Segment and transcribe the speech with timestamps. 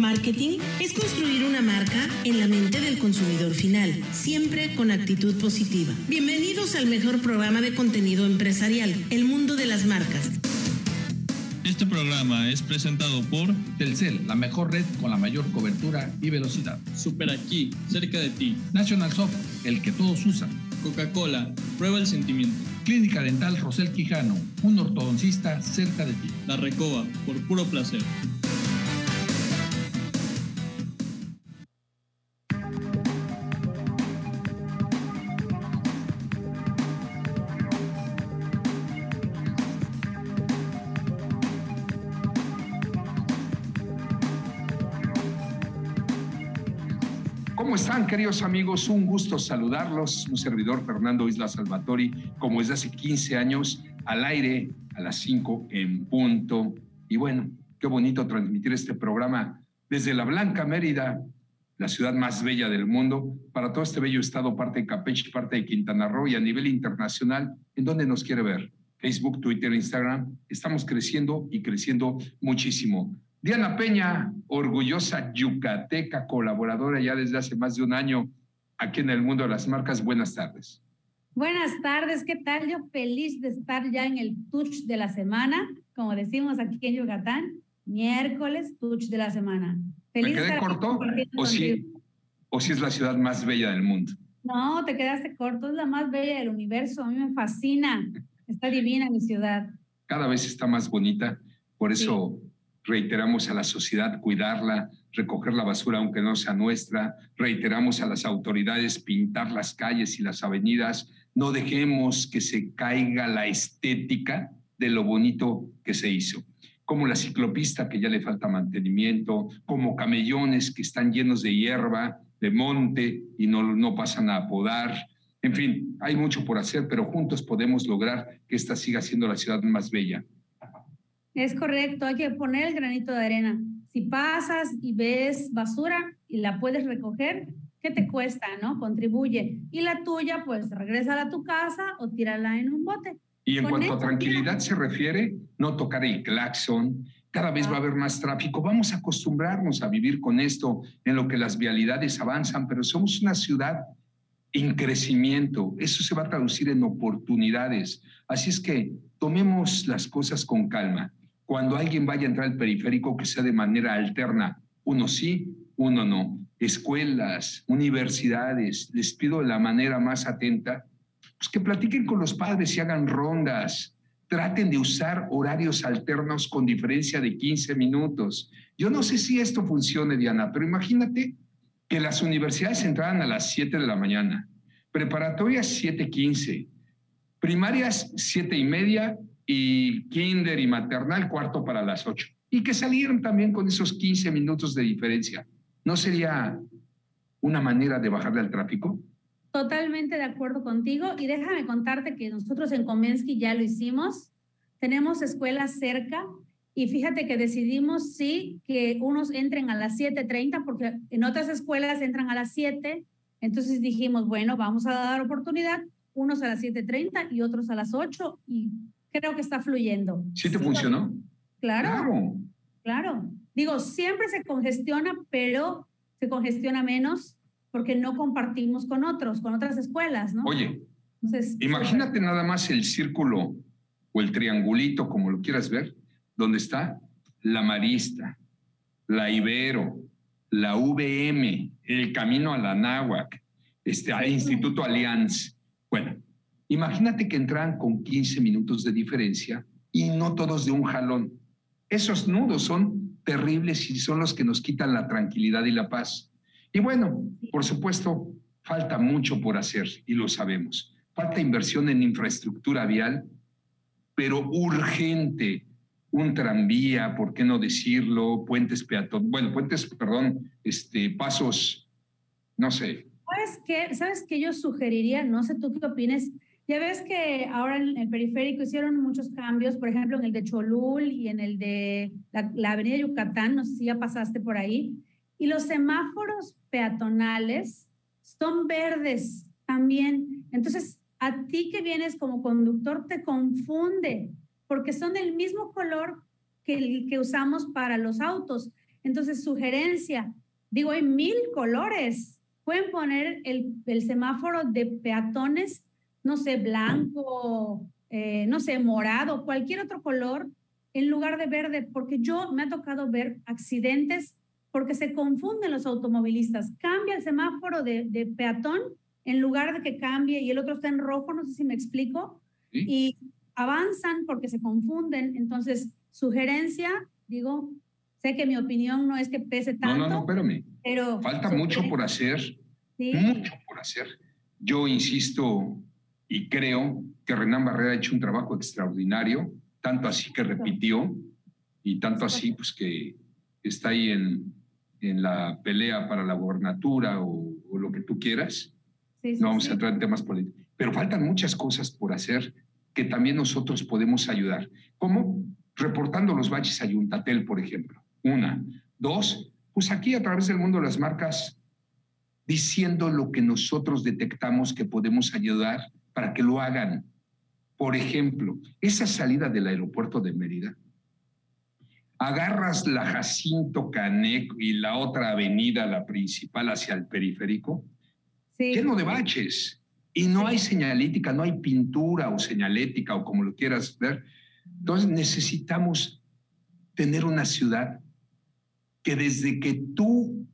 [0.00, 5.92] Marketing es construir una marca en la mente del consumidor final, siempre con actitud positiva.
[6.08, 10.30] Bienvenidos al mejor programa de contenido empresarial, El Mundo de las Marcas.
[11.64, 16.78] Este programa es presentado por Telcel, la mejor red con la mayor cobertura y velocidad.
[16.96, 18.56] Super Aquí, cerca de ti.
[18.72, 19.34] National Soft,
[19.64, 20.50] el que todos usan.
[20.82, 22.56] Coca-Cola, prueba el sentimiento.
[22.84, 26.28] Clínica Dental Rosel Quijano, un ortodoncista cerca de ti.
[26.46, 28.02] La Recoba, por puro placer.
[48.12, 48.90] Queridos amigos?
[48.90, 50.28] Un gusto saludarlos.
[50.28, 55.68] Un servidor, Fernando Isla Salvatori, como desde hace 15 años, al aire a las 5
[55.70, 56.74] en punto.
[57.08, 61.24] Y bueno, qué bonito transmitir este programa desde la Blanca Mérida,
[61.78, 65.56] la ciudad más bella del mundo, para todo este bello estado, parte de Campeche, parte
[65.56, 68.70] de Quintana Roo y a nivel internacional, en donde nos quiere ver.
[68.98, 73.16] Facebook, Twitter, Instagram, estamos creciendo y creciendo muchísimo.
[73.44, 78.30] Diana Peña, orgullosa yucateca, colaboradora ya desde hace más de un año
[78.78, 80.04] aquí en el mundo de las marcas.
[80.04, 80.80] Buenas tardes.
[81.34, 82.70] Buenas tardes, ¿qué tal?
[82.70, 86.94] Yo feliz de estar ya en el touch de la semana, como decimos aquí en
[86.94, 89.76] Yucatán, miércoles, touch de la semana.
[90.12, 91.00] Feliz ¿Me quedé corto
[91.36, 91.84] o si,
[92.48, 94.12] o si es la ciudad más bella del mundo?
[94.44, 98.08] No, te quedaste corto, es la más bella del universo, a mí me fascina,
[98.46, 99.68] está divina mi ciudad.
[100.06, 101.40] Cada vez está más bonita,
[101.76, 102.38] por eso...
[102.40, 102.51] Sí
[102.84, 108.24] reiteramos a la sociedad cuidarla, recoger la basura aunque no sea nuestra, reiteramos a las
[108.24, 114.90] autoridades pintar las calles y las avenidas, no dejemos que se caiga la estética de
[114.90, 116.42] lo bonito que se hizo,
[116.84, 122.18] como la ciclopista que ya le falta mantenimiento, como camellones que están llenos de hierba,
[122.40, 125.06] de monte y no, no pasan a podar.
[125.40, 129.36] En fin, hay mucho por hacer, pero juntos podemos lograr que esta siga siendo la
[129.36, 130.24] ciudad más bella.
[131.34, 133.58] Es correcto, hay que poner el granito de arena.
[133.92, 137.48] Si pasas y ves basura y la puedes recoger,
[137.80, 138.78] ¿qué te cuesta, no?
[138.78, 139.58] Contribuye.
[139.70, 143.16] Y la tuya, pues regresa a tu casa o tírala en un bote.
[143.44, 147.04] Y en cuanto a tranquilidad se refiere, no tocar el claxon.
[147.30, 148.60] Cada vez va a haber más tráfico.
[148.60, 153.22] Vamos a acostumbrarnos a vivir con esto en lo que las vialidades avanzan, pero somos
[153.22, 153.86] una ciudad
[154.52, 155.74] en crecimiento.
[155.78, 158.02] Eso se va a traducir en oportunidades.
[158.28, 161.12] Así es que tomemos las cosas con calma
[161.52, 164.58] cuando alguien vaya a entrar al periférico, que sea de manera alterna.
[164.84, 166.38] Uno sí, uno no.
[166.58, 170.86] Escuelas, universidades, les pido de la manera más atenta,
[171.36, 173.94] pues que platiquen con los padres y hagan rondas.
[174.28, 178.50] Traten de usar horarios alternos con diferencia de 15 minutos.
[178.78, 181.36] Yo no sé si esto funcione, Diana, pero imagínate
[181.86, 184.48] que las universidades entraran a las 7 de la mañana,
[184.90, 186.66] preparatorias 7.15,
[187.40, 189.18] primarias 7 y media
[189.52, 192.26] y kinder y maternal cuarto para las 8.
[192.48, 195.46] Y que salieron también con esos 15 minutos de diferencia.
[195.84, 196.58] ¿No sería
[197.40, 198.98] una manera de bajarle al tráfico?
[199.50, 201.08] Totalmente de acuerdo contigo.
[201.18, 204.30] Y déjame contarte que nosotros en Komensky ya lo hicimos.
[204.78, 206.24] Tenemos escuelas cerca
[206.74, 212.00] y fíjate que decidimos sí que unos entren a las 7.30 porque en otras escuelas
[212.00, 213.04] entran a las 7.
[213.42, 215.82] Entonces dijimos, bueno, vamos a dar oportunidad,
[216.14, 218.70] unos a las 7.30 y otros a las 8 y
[219.12, 220.24] creo que está fluyendo.
[220.34, 221.12] ¿Sí te funcionó?
[221.60, 222.36] Claro, claro.
[222.82, 223.30] Claro.
[223.54, 225.86] Digo, siempre se congestiona, pero
[226.18, 227.36] se congestiona menos
[227.70, 230.44] porque no compartimos con otros, con otras escuelas, ¿no?
[230.44, 230.82] Oye,
[231.22, 233.54] Entonces, imagínate nada más el círculo
[234.12, 235.94] o el triangulito, como lo quieras ver,
[236.36, 237.00] donde está
[237.42, 238.38] la Marista,
[239.06, 239.98] la Ibero,
[240.50, 243.42] la VM, el camino a la Náhuac,
[243.84, 245.56] este, al Instituto Alianz.
[245.90, 246.16] Bueno,
[246.72, 251.30] Imagínate que entran con 15 minutos de diferencia y no todos de un jalón.
[251.90, 256.32] Esos nudos son terribles y son los que nos quitan la tranquilidad y la paz.
[256.72, 258.26] Y bueno, por supuesto,
[258.62, 260.96] falta mucho por hacer y lo sabemos.
[261.12, 263.24] Falta inversión en infraestructura vial,
[264.14, 265.66] pero urgente.
[266.10, 268.46] Un tranvía, ¿por qué no decirlo?
[268.46, 271.86] Puentes peatón, bueno, puentes, perdón, este, pasos,
[272.56, 273.08] no sé.
[273.26, 273.94] ¿Sabes qué?
[273.94, 275.22] ¿Sabes qué yo sugeriría?
[275.22, 276.30] No sé tú qué opines
[276.72, 280.42] ya ves que ahora en el periférico hicieron muchos cambios, por ejemplo, en el de
[280.42, 284.96] Cholul y en el de la, Avenida Yucatán, no sé si ya pasaste por ahí,
[285.36, 287.90] y los semáforos peatonales
[288.22, 290.46] son verdes también.
[290.50, 294.30] Entonces, a ti que vienes como conductor te confunde,
[294.66, 296.22] porque son del mismo color
[296.64, 298.70] que el que usamos para los autos.
[299.04, 300.32] Entonces, sugerencia,
[300.70, 302.40] digo, hay mil colores.
[302.64, 305.84] Pueden poner el, el semáforo de peatones,
[306.22, 310.48] no sé, blanco, eh, no sé, morado, cualquier otro color,
[310.94, 314.36] en lugar de verde, porque yo me ha tocado ver accidentes
[314.70, 316.72] porque se confunden los automovilistas.
[316.78, 318.80] Cambia el semáforo de, de peatón
[319.24, 321.74] en lugar de que cambie y el otro está en rojo, no sé si me
[321.74, 322.40] explico,
[322.72, 323.16] y
[323.54, 325.36] avanzan porque se confunden.
[325.36, 326.90] Entonces, sugerencia,
[327.28, 327.70] digo,
[328.22, 329.96] sé que mi opinión no es que pese tanto.
[329.98, 330.64] No, no, no, espérame.
[330.82, 332.40] Pero Falta mucho por hacer,
[332.96, 333.12] Sí.
[333.14, 334.06] mucho por hacer.
[334.58, 335.76] Yo insisto
[336.34, 339.52] y creo que Renán Barrera ha hecho un trabajo extraordinario,
[339.82, 341.14] tanto así que repitió
[341.82, 343.16] y tanto así pues que
[343.62, 344.54] está ahí en,
[345.02, 348.72] en la pelea para la gobernatura o, o lo que tú quieras.
[349.20, 349.70] Sí, sí, No vamos sí.
[349.70, 350.58] a entrar en temas políticos.
[350.74, 352.54] Pero faltan muchas cosas por hacer
[352.94, 354.70] que también nosotros podemos ayudar.
[354.96, 355.44] ¿Cómo?
[355.76, 358.02] Reportando los baches a Yuntatel, por ejemplo.
[358.22, 358.64] Una.
[358.98, 361.58] Dos, pues aquí a través del mundo de las marcas,
[362.46, 367.04] diciendo lo que nosotros detectamos que podemos ayudar para que lo hagan.
[367.76, 370.76] Por ejemplo, esa salida del aeropuerto de Mérida,
[372.18, 377.84] agarras la Jacinto Caneco y la otra avenida, la principal hacia el periférico,
[378.56, 378.74] Sí.
[378.74, 379.82] lleno de baches
[380.14, 384.24] y no hay señalética, no hay pintura o señalética o como lo quieras ver.
[384.78, 386.22] Entonces necesitamos
[386.94, 387.98] tener una ciudad
[389.02, 390.46] que desde que tú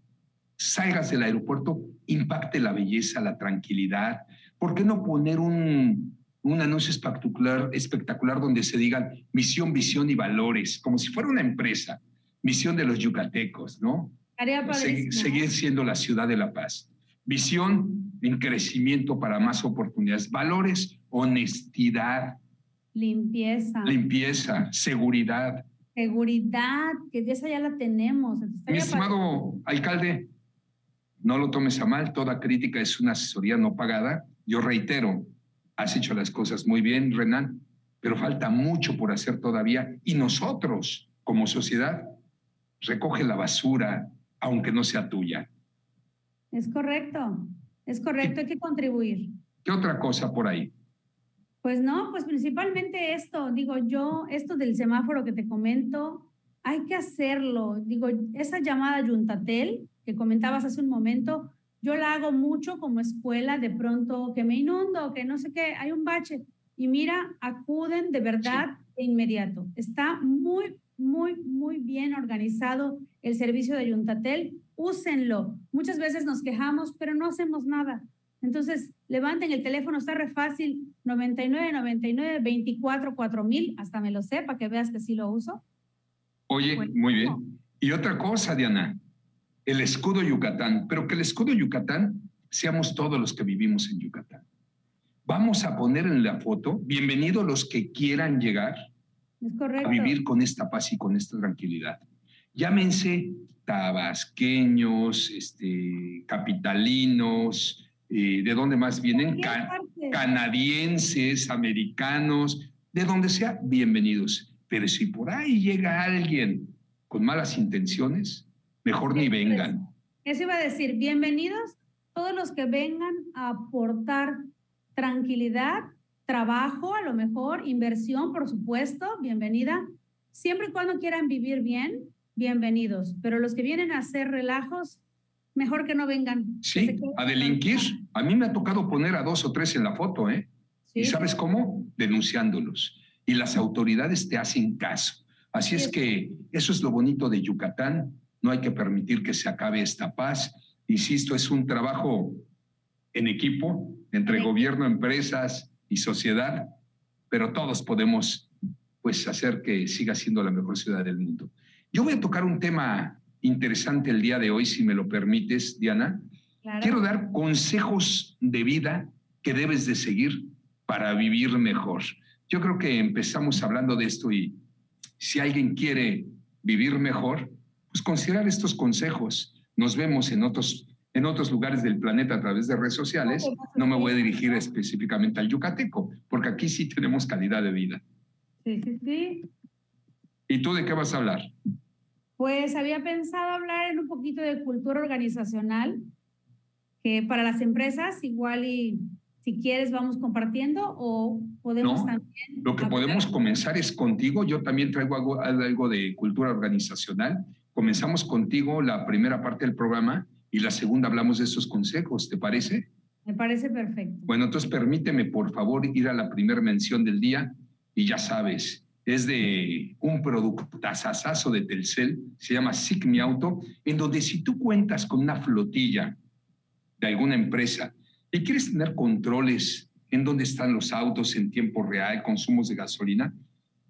[0.57, 4.23] salgas del aeropuerto impacte la belleza, la tranquilidad.
[4.59, 10.15] ¿Por qué no poner un, un anuncio espectacular, espectacular donde se digan misión, visión y
[10.15, 12.01] valores, como si fuera una empresa,
[12.43, 14.11] misión de los yucatecos, ¿no?
[14.31, 15.13] Estaría Se- padrísimo.
[15.13, 16.91] seguir siendo la ciudad de la paz.
[17.25, 20.31] Visión en crecimiento para más oportunidades.
[20.31, 22.37] Valores, honestidad,
[22.95, 25.65] Limpieza, limpieza, seguridad.
[25.95, 28.43] seguridad, que esa ya la tenemos.
[28.43, 30.29] Entonces, Mi estimado alcalde,
[31.21, 34.25] no lo tomes a mal, toda crítica es una asesoría no pagada.
[34.49, 35.27] Yo reitero,
[35.77, 37.61] has hecho las cosas muy bien, Renan,
[38.01, 39.95] pero falta mucho por hacer todavía.
[40.05, 42.09] Y nosotros, como sociedad,
[42.81, 44.11] recoge la basura,
[44.41, 45.51] aunque no sea tuya.
[46.51, 47.47] Es correcto,
[47.85, 49.29] es correcto, hay que contribuir.
[49.63, 50.73] ¿Qué otra cosa por ahí?
[51.61, 56.95] Pues no, pues principalmente esto, digo yo, esto del semáforo que te comento, hay que
[56.95, 57.83] hacerlo.
[57.85, 63.59] Digo, esa llamada Yuntatel que comentabas hace un momento, yo la hago mucho como escuela,
[63.59, 66.43] de pronto que me inundo, que no sé qué, hay un bache.
[66.77, 69.67] Y mira, acuden de verdad de inmediato.
[69.77, 74.61] Está muy, muy, muy bien organizado el servicio de Yuntatel.
[74.77, 75.57] Úsenlo.
[75.73, 78.03] Muchas veces nos quejamos, pero no hacemos nada.
[78.41, 84.43] Entonces, levanten el teléfono, está re fácil, 99 99 24 4000, hasta me lo sé
[84.43, 85.63] para que veas que sí lo uso.
[86.47, 87.59] Oye, muy bien.
[87.81, 88.97] Y otra cosa, Diana,
[89.69, 94.41] el escudo Yucatán, pero que el escudo Yucatán seamos todos los que vivimos en Yucatán.
[95.27, 98.75] Vamos a poner en la foto, bienvenidos los que quieran llegar
[99.85, 101.99] a vivir con esta paz y con esta tranquilidad.
[102.55, 103.31] Llámense
[103.67, 109.35] tabasqueños, este, capitalinos, eh, ¿de dónde más vienen?
[109.39, 110.11] Cualquier Ca- parte.
[110.11, 114.51] canadienses, americanos, de donde sea, bienvenidos.
[114.67, 116.69] Pero si por ahí llega alguien
[117.07, 118.48] con malas intenciones,
[118.89, 119.87] mejor ni vengan.
[120.25, 121.77] Eso iba a decir, bienvenidos
[122.15, 124.39] todos los que vengan a aportar
[124.95, 125.81] tranquilidad,
[126.25, 129.87] trabajo, a lo mejor, inversión, por supuesto, bienvenida.
[130.33, 132.01] Siempre y cuando quieran vivir bien,
[132.35, 133.15] bienvenidos.
[133.21, 135.01] Pero los que vienen a hacer relajos,
[135.55, 136.47] mejor que no vengan.
[136.63, 137.81] Sí, a delinquir.
[138.15, 140.49] A mí me ha tocado poner a dos o tres en la foto, ¿eh?
[140.87, 141.85] Sí, ¿Y sabes cómo?
[141.99, 142.99] Denunciándolos.
[143.27, 145.27] Y las autoridades te hacen caso.
[145.53, 148.15] Así es que eso es lo bonito de Yucatán.
[148.43, 150.55] No hay que permitir que se acabe esta paz.
[150.87, 152.33] Insisto, es un trabajo
[153.13, 154.45] en equipo entre Sí.
[154.45, 156.69] gobierno, empresas y sociedad,
[157.29, 158.51] pero todos podemos
[159.03, 161.51] pues hacer que siga siendo la mejor ciudad del mundo.
[161.93, 165.79] Yo voy a tocar un tema interesante el día de hoy, si me lo permites,
[165.79, 166.21] Diana.
[166.63, 166.81] claro.
[166.83, 169.09] Quiero dar consejos de vida
[169.43, 170.47] que debes de seguir
[170.87, 172.03] para vivir mejor.
[172.49, 174.55] Yo creo que empezamos hablando de esto y
[175.17, 176.27] si alguien quiere
[176.63, 177.51] vivir mejor,
[177.99, 179.55] pues considerar estos consejos.
[179.77, 183.45] Nos vemos en otros, en otros lugares del planeta a través de redes sociales.
[183.75, 188.01] No me voy a dirigir específicamente al yucateco, porque aquí sí tenemos calidad de vida.
[188.65, 189.43] Sí, sí, sí.
[190.47, 191.41] ¿Y tú de qué vas a hablar?
[192.37, 196.01] Pues había pensado hablar en un poquito de cultura organizacional,
[197.03, 199.01] que para las empresas igual y
[199.45, 202.63] si quieres vamos compartiendo o podemos No, también...
[202.63, 204.45] Lo que hablar- podemos comenzar es contigo.
[204.45, 207.45] Yo también traigo algo, algo de cultura organizacional
[207.79, 212.37] comenzamos contigo la primera parte del programa y la segunda hablamos de esos consejos, ¿te
[212.37, 212.89] parece?
[213.25, 214.19] Me parece perfecto.
[214.25, 217.55] Bueno, entonces permíteme por favor ir a la primera mención del día
[217.95, 223.61] y ya sabes, es de un producto tasazazo de Telcel, se llama SIC Mi Auto,
[223.85, 226.17] en donde si tú cuentas con una flotilla
[226.99, 227.95] de alguna empresa
[228.33, 233.33] y quieres tener controles en dónde están los autos en tiempo real, consumos de gasolina,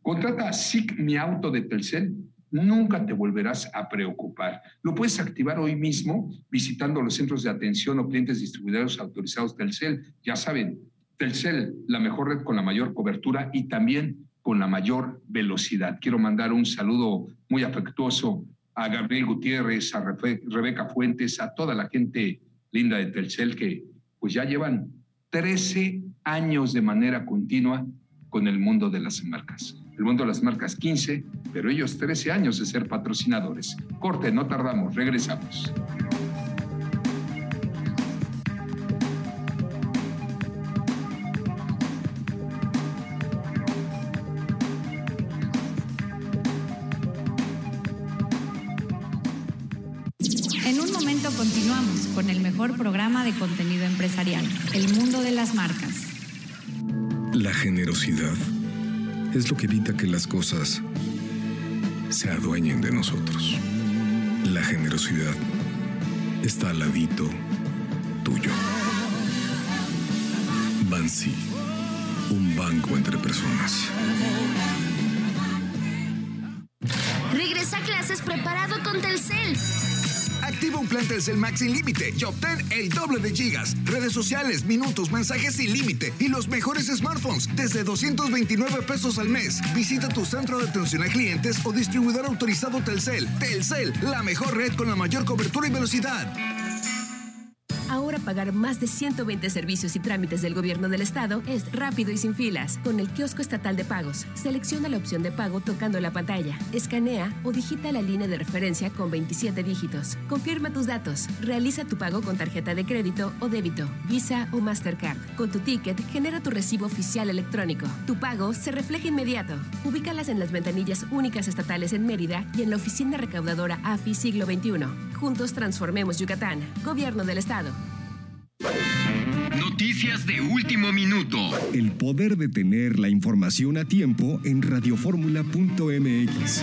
[0.03, 2.15] contrata SIC Mi Auto de Telcel
[2.51, 4.63] nunca te volverás a preocupar.
[4.83, 10.15] Lo puedes activar hoy mismo visitando los centros de atención o clientes distribuidores autorizados Telcel.
[10.23, 10.79] Ya saben,
[11.17, 15.99] Telcel, la mejor red con la mayor cobertura y también con la mayor velocidad.
[16.01, 21.89] Quiero mandar un saludo muy afectuoso a Gabriel Gutiérrez, a Rebeca Fuentes, a toda la
[21.89, 22.41] gente
[22.71, 23.85] linda de Telcel que
[24.19, 24.93] pues ya llevan
[25.31, 27.87] 13 años de manera continua
[28.29, 29.78] con el mundo de las marcas.
[29.99, 33.77] El mundo de las marcas 15, pero ellos 13 años de ser patrocinadores.
[33.99, 35.73] Corte, no tardamos, regresamos.
[50.65, 55.57] En un momento continuamos con el mejor programa de contenido empresarial, El Mundo de las
[55.57, 56.05] Marcas.
[57.33, 58.37] La generosidad
[59.35, 60.81] es lo que evita que las cosas
[62.09, 63.57] se adueñen de nosotros.
[64.45, 65.35] La generosidad
[66.43, 67.29] está al ladito
[68.25, 68.51] tuyo.
[70.89, 71.35] Bansi,
[72.31, 73.89] un banco entre personas.
[81.09, 85.73] Telcel Max sin límite y obtén el doble de gigas, redes sociales, minutos, mensajes sin
[85.73, 89.61] límite y los mejores smartphones desde 229 pesos al mes.
[89.75, 93.27] Visita tu centro de atención a clientes o distribuidor autorizado Telcel.
[93.39, 96.58] Telcel, la mejor red con la mayor cobertura y velocidad.
[98.29, 102.35] Pagar más de 120 servicios y trámites del gobierno del estado es rápido y sin
[102.35, 102.79] filas.
[102.85, 107.33] Con el kiosco estatal de pagos, selecciona la opción de pago tocando la pantalla, escanea
[107.43, 110.19] o digita la línea de referencia con 27 dígitos.
[110.29, 111.27] Confirma tus datos.
[111.41, 115.17] Realiza tu pago con tarjeta de crédito o débito, Visa o Mastercard.
[115.39, 117.87] Con tu ticket, genera tu recibo oficial electrónico.
[118.07, 119.55] Tu pago se refleja inmediato.
[119.87, 124.45] Ubícalas en las ventanillas únicas estatales en Mérida y en la oficina recaudadora AFI Siglo
[124.45, 124.85] XXI.
[125.19, 126.61] Juntos transformemos Yucatán.
[126.85, 127.71] Gobierno del Estado.
[129.79, 131.39] Noticias de último minuto.
[131.73, 136.63] El poder de tener la información a tiempo en radioformula.mx.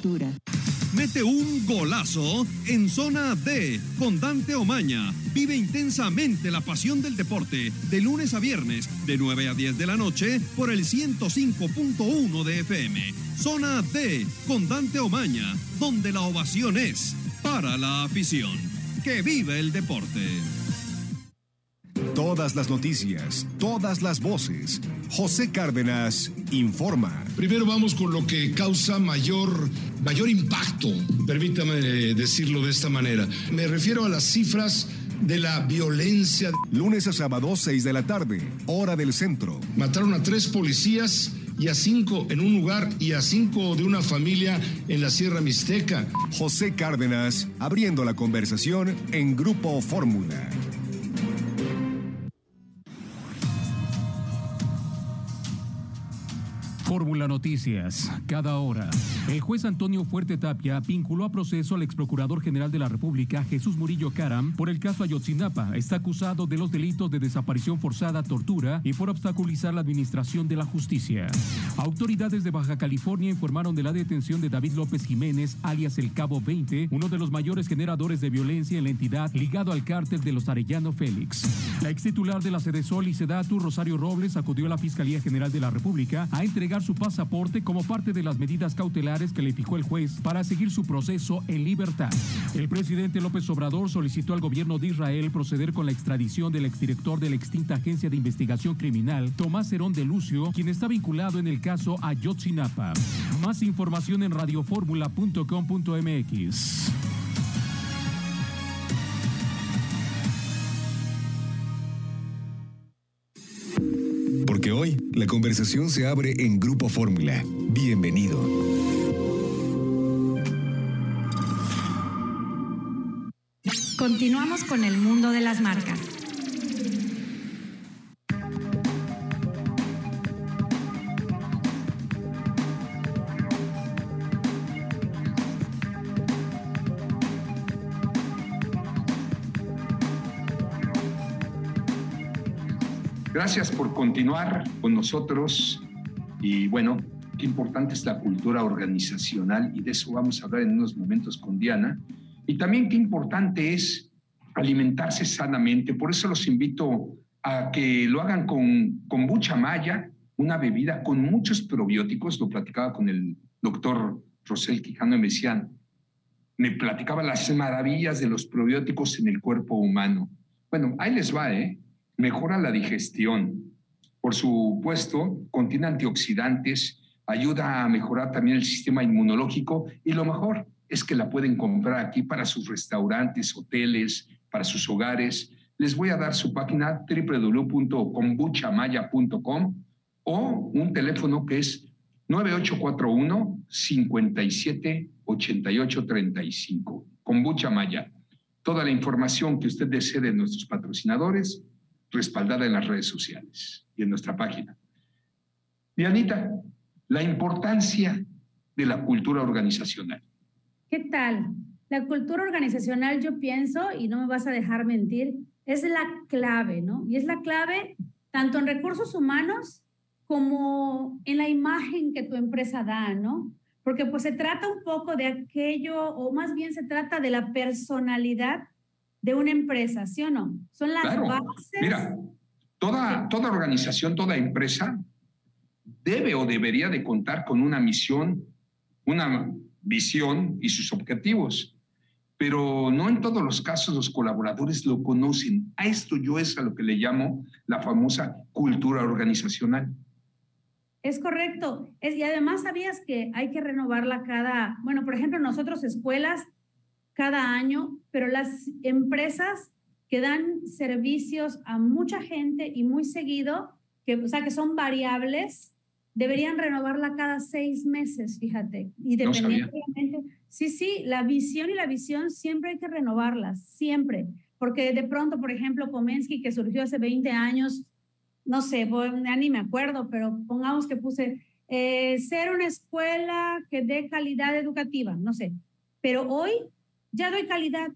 [0.93, 5.13] Mete un golazo en zona D con Dante Omaña.
[5.33, 9.87] Vive intensamente la pasión del deporte de lunes a viernes de 9 a 10 de
[9.87, 13.13] la noche por el 105.1 de FM.
[13.37, 18.51] Zona D con Dante Omaña, donde la ovación es para la afición.
[19.03, 20.27] Que vive el deporte.
[22.15, 24.81] Todas las noticias, todas las voces.
[25.09, 27.23] José Cárdenas informa.
[27.35, 29.69] Primero vamos con lo que causa mayor,
[30.03, 30.89] mayor impacto,
[31.25, 31.75] permítame
[32.13, 33.27] decirlo de esta manera.
[33.51, 34.87] Me refiero a las cifras
[35.21, 36.51] de la violencia.
[36.71, 39.59] Lunes a sábado, 6 de la tarde, hora del centro.
[39.77, 44.01] Mataron a tres policías y a cinco en un lugar y a cinco de una
[44.01, 46.07] familia en la Sierra Mixteca.
[46.37, 50.49] José Cárdenas, abriendo la conversación en Grupo Fórmula.
[56.91, 58.89] Fórmula Noticias, cada hora.
[59.29, 63.45] El juez Antonio Fuerte Tapia vinculó a proceso al ex procurador general de la República,
[63.45, 65.77] Jesús Murillo Caram, por el caso Ayotzinapa.
[65.77, 70.57] Está acusado de los delitos de desaparición forzada, tortura y por obstaculizar la administración de
[70.57, 71.27] la justicia.
[71.77, 76.41] Autoridades de Baja California informaron de la detención de David López Jiménez, alias el Cabo
[76.41, 80.33] 20, uno de los mayores generadores de violencia en la entidad ligado al cártel de
[80.33, 81.79] los Arellano Félix.
[81.81, 85.21] La ex titular de la Sede Sol y Sedatu, Rosario Robles, acudió a la Fiscalía
[85.21, 89.41] General de la República a entregar su pasaporte como parte de las medidas cautelares que
[89.41, 92.09] le fijó el juez para seguir su proceso en libertad.
[92.53, 97.19] El presidente López Obrador solicitó al gobierno de Israel proceder con la extradición del exdirector
[97.19, 101.47] de la extinta Agencia de Investigación Criminal, Tomás Herón de Lucio, quien está vinculado en
[101.47, 102.93] el caso Ayotzinapa.
[103.41, 107.00] Más información en radioformula.com.mx.
[114.81, 117.43] hoy la conversación se abre en Grupo Fórmula.
[117.69, 118.41] Bienvenido.
[123.95, 126.10] Continuamos con el mundo de las marcas.
[143.43, 145.81] Gracias por continuar con nosotros
[146.43, 146.99] y bueno,
[147.39, 151.39] qué importante es la cultura organizacional y de eso vamos a hablar en unos momentos
[151.39, 151.99] con Diana.
[152.45, 154.11] Y también qué importante es
[154.53, 155.95] alimentarse sanamente.
[155.95, 161.63] Por eso los invito a que lo hagan con kombucha maya, una bebida con muchos
[161.63, 162.39] probióticos.
[162.39, 165.67] Lo platicaba con el doctor Rosel Quijano y me decían,
[166.57, 170.29] me platicaba las maravillas de los probióticos en el cuerpo humano.
[170.69, 171.79] Bueno, ahí les va, ¿eh?
[172.21, 173.73] Mejora la digestión.
[174.21, 181.03] Por supuesto, contiene antioxidantes, ayuda a mejorar también el sistema inmunológico y lo mejor es
[181.03, 185.51] que la pueden comprar aquí para sus restaurantes, hoteles, para sus hogares.
[185.77, 189.83] Les voy a dar su página www.kombuchamaya.com
[190.23, 191.87] o un teléfono que es
[192.27, 197.07] 9841 57 88 35.
[197.23, 198.11] Kombucha Maya.
[198.61, 201.63] Toda la información que usted desee de nuestros patrocinadores
[202.11, 204.77] respaldada en las redes sociales y en nuestra página.
[205.95, 206.51] Dianita,
[207.07, 208.23] la importancia
[208.75, 210.21] de la cultura organizacional.
[210.89, 211.53] ¿Qué tal?
[211.89, 216.81] La cultura organizacional, yo pienso, y no me vas a dejar mentir, es la clave,
[216.81, 217.05] ¿no?
[217.07, 217.95] Y es la clave
[218.31, 219.83] tanto en recursos humanos
[220.25, 223.51] como en la imagen que tu empresa da, ¿no?
[223.83, 227.51] Porque pues se trata un poco de aquello, o más bien se trata de la
[227.51, 228.67] personalidad
[229.21, 230.53] de una empresa, ¿sí o no?
[230.71, 231.81] Son las bases.
[231.81, 232.17] Mira,
[232.79, 234.99] toda, toda organización, toda empresa
[236.03, 238.43] debe o debería de contar con una misión,
[239.05, 241.77] una visión y sus objetivos.
[242.37, 245.71] Pero no en todos los casos los colaboradores lo conocen.
[245.77, 249.93] A esto yo es a lo que le llamo la famosa cultura organizacional.
[251.03, 251.91] Es correcto.
[251.99, 256.47] Es, y además sabías que hay que renovarla cada, bueno, por ejemplo, nosotros escuelas
[257.13, 259.71] cada año, pero las empresas
[260.07, 263.71] que dan servicios a mucha gente y muy seguido,
[264.05, 265.73] que, o sea, que son variables,
[266.13, 268.91] deberían renovarla cada seis meses, fíjate.
[269.03, 270.19] Independientemente.
[270.49, 274.27] sí, sí, la visión y la visión siempre hay que renovarlas, siempre.
[274.57, 277.83] Porque de pronto, por ejemplo, Komensky, que surgió hace 20 años,
[278.43, 278.89] no sé,
[279.23, 284.57] ya ni me acuerdo, pero pongamos que puse eh, ser una escuela que dé calidad
[284.57, 285.53] educativa, no sé.
[286.01, 286.51] Pero hoy
[287.11, 287.91] ya doy calidad.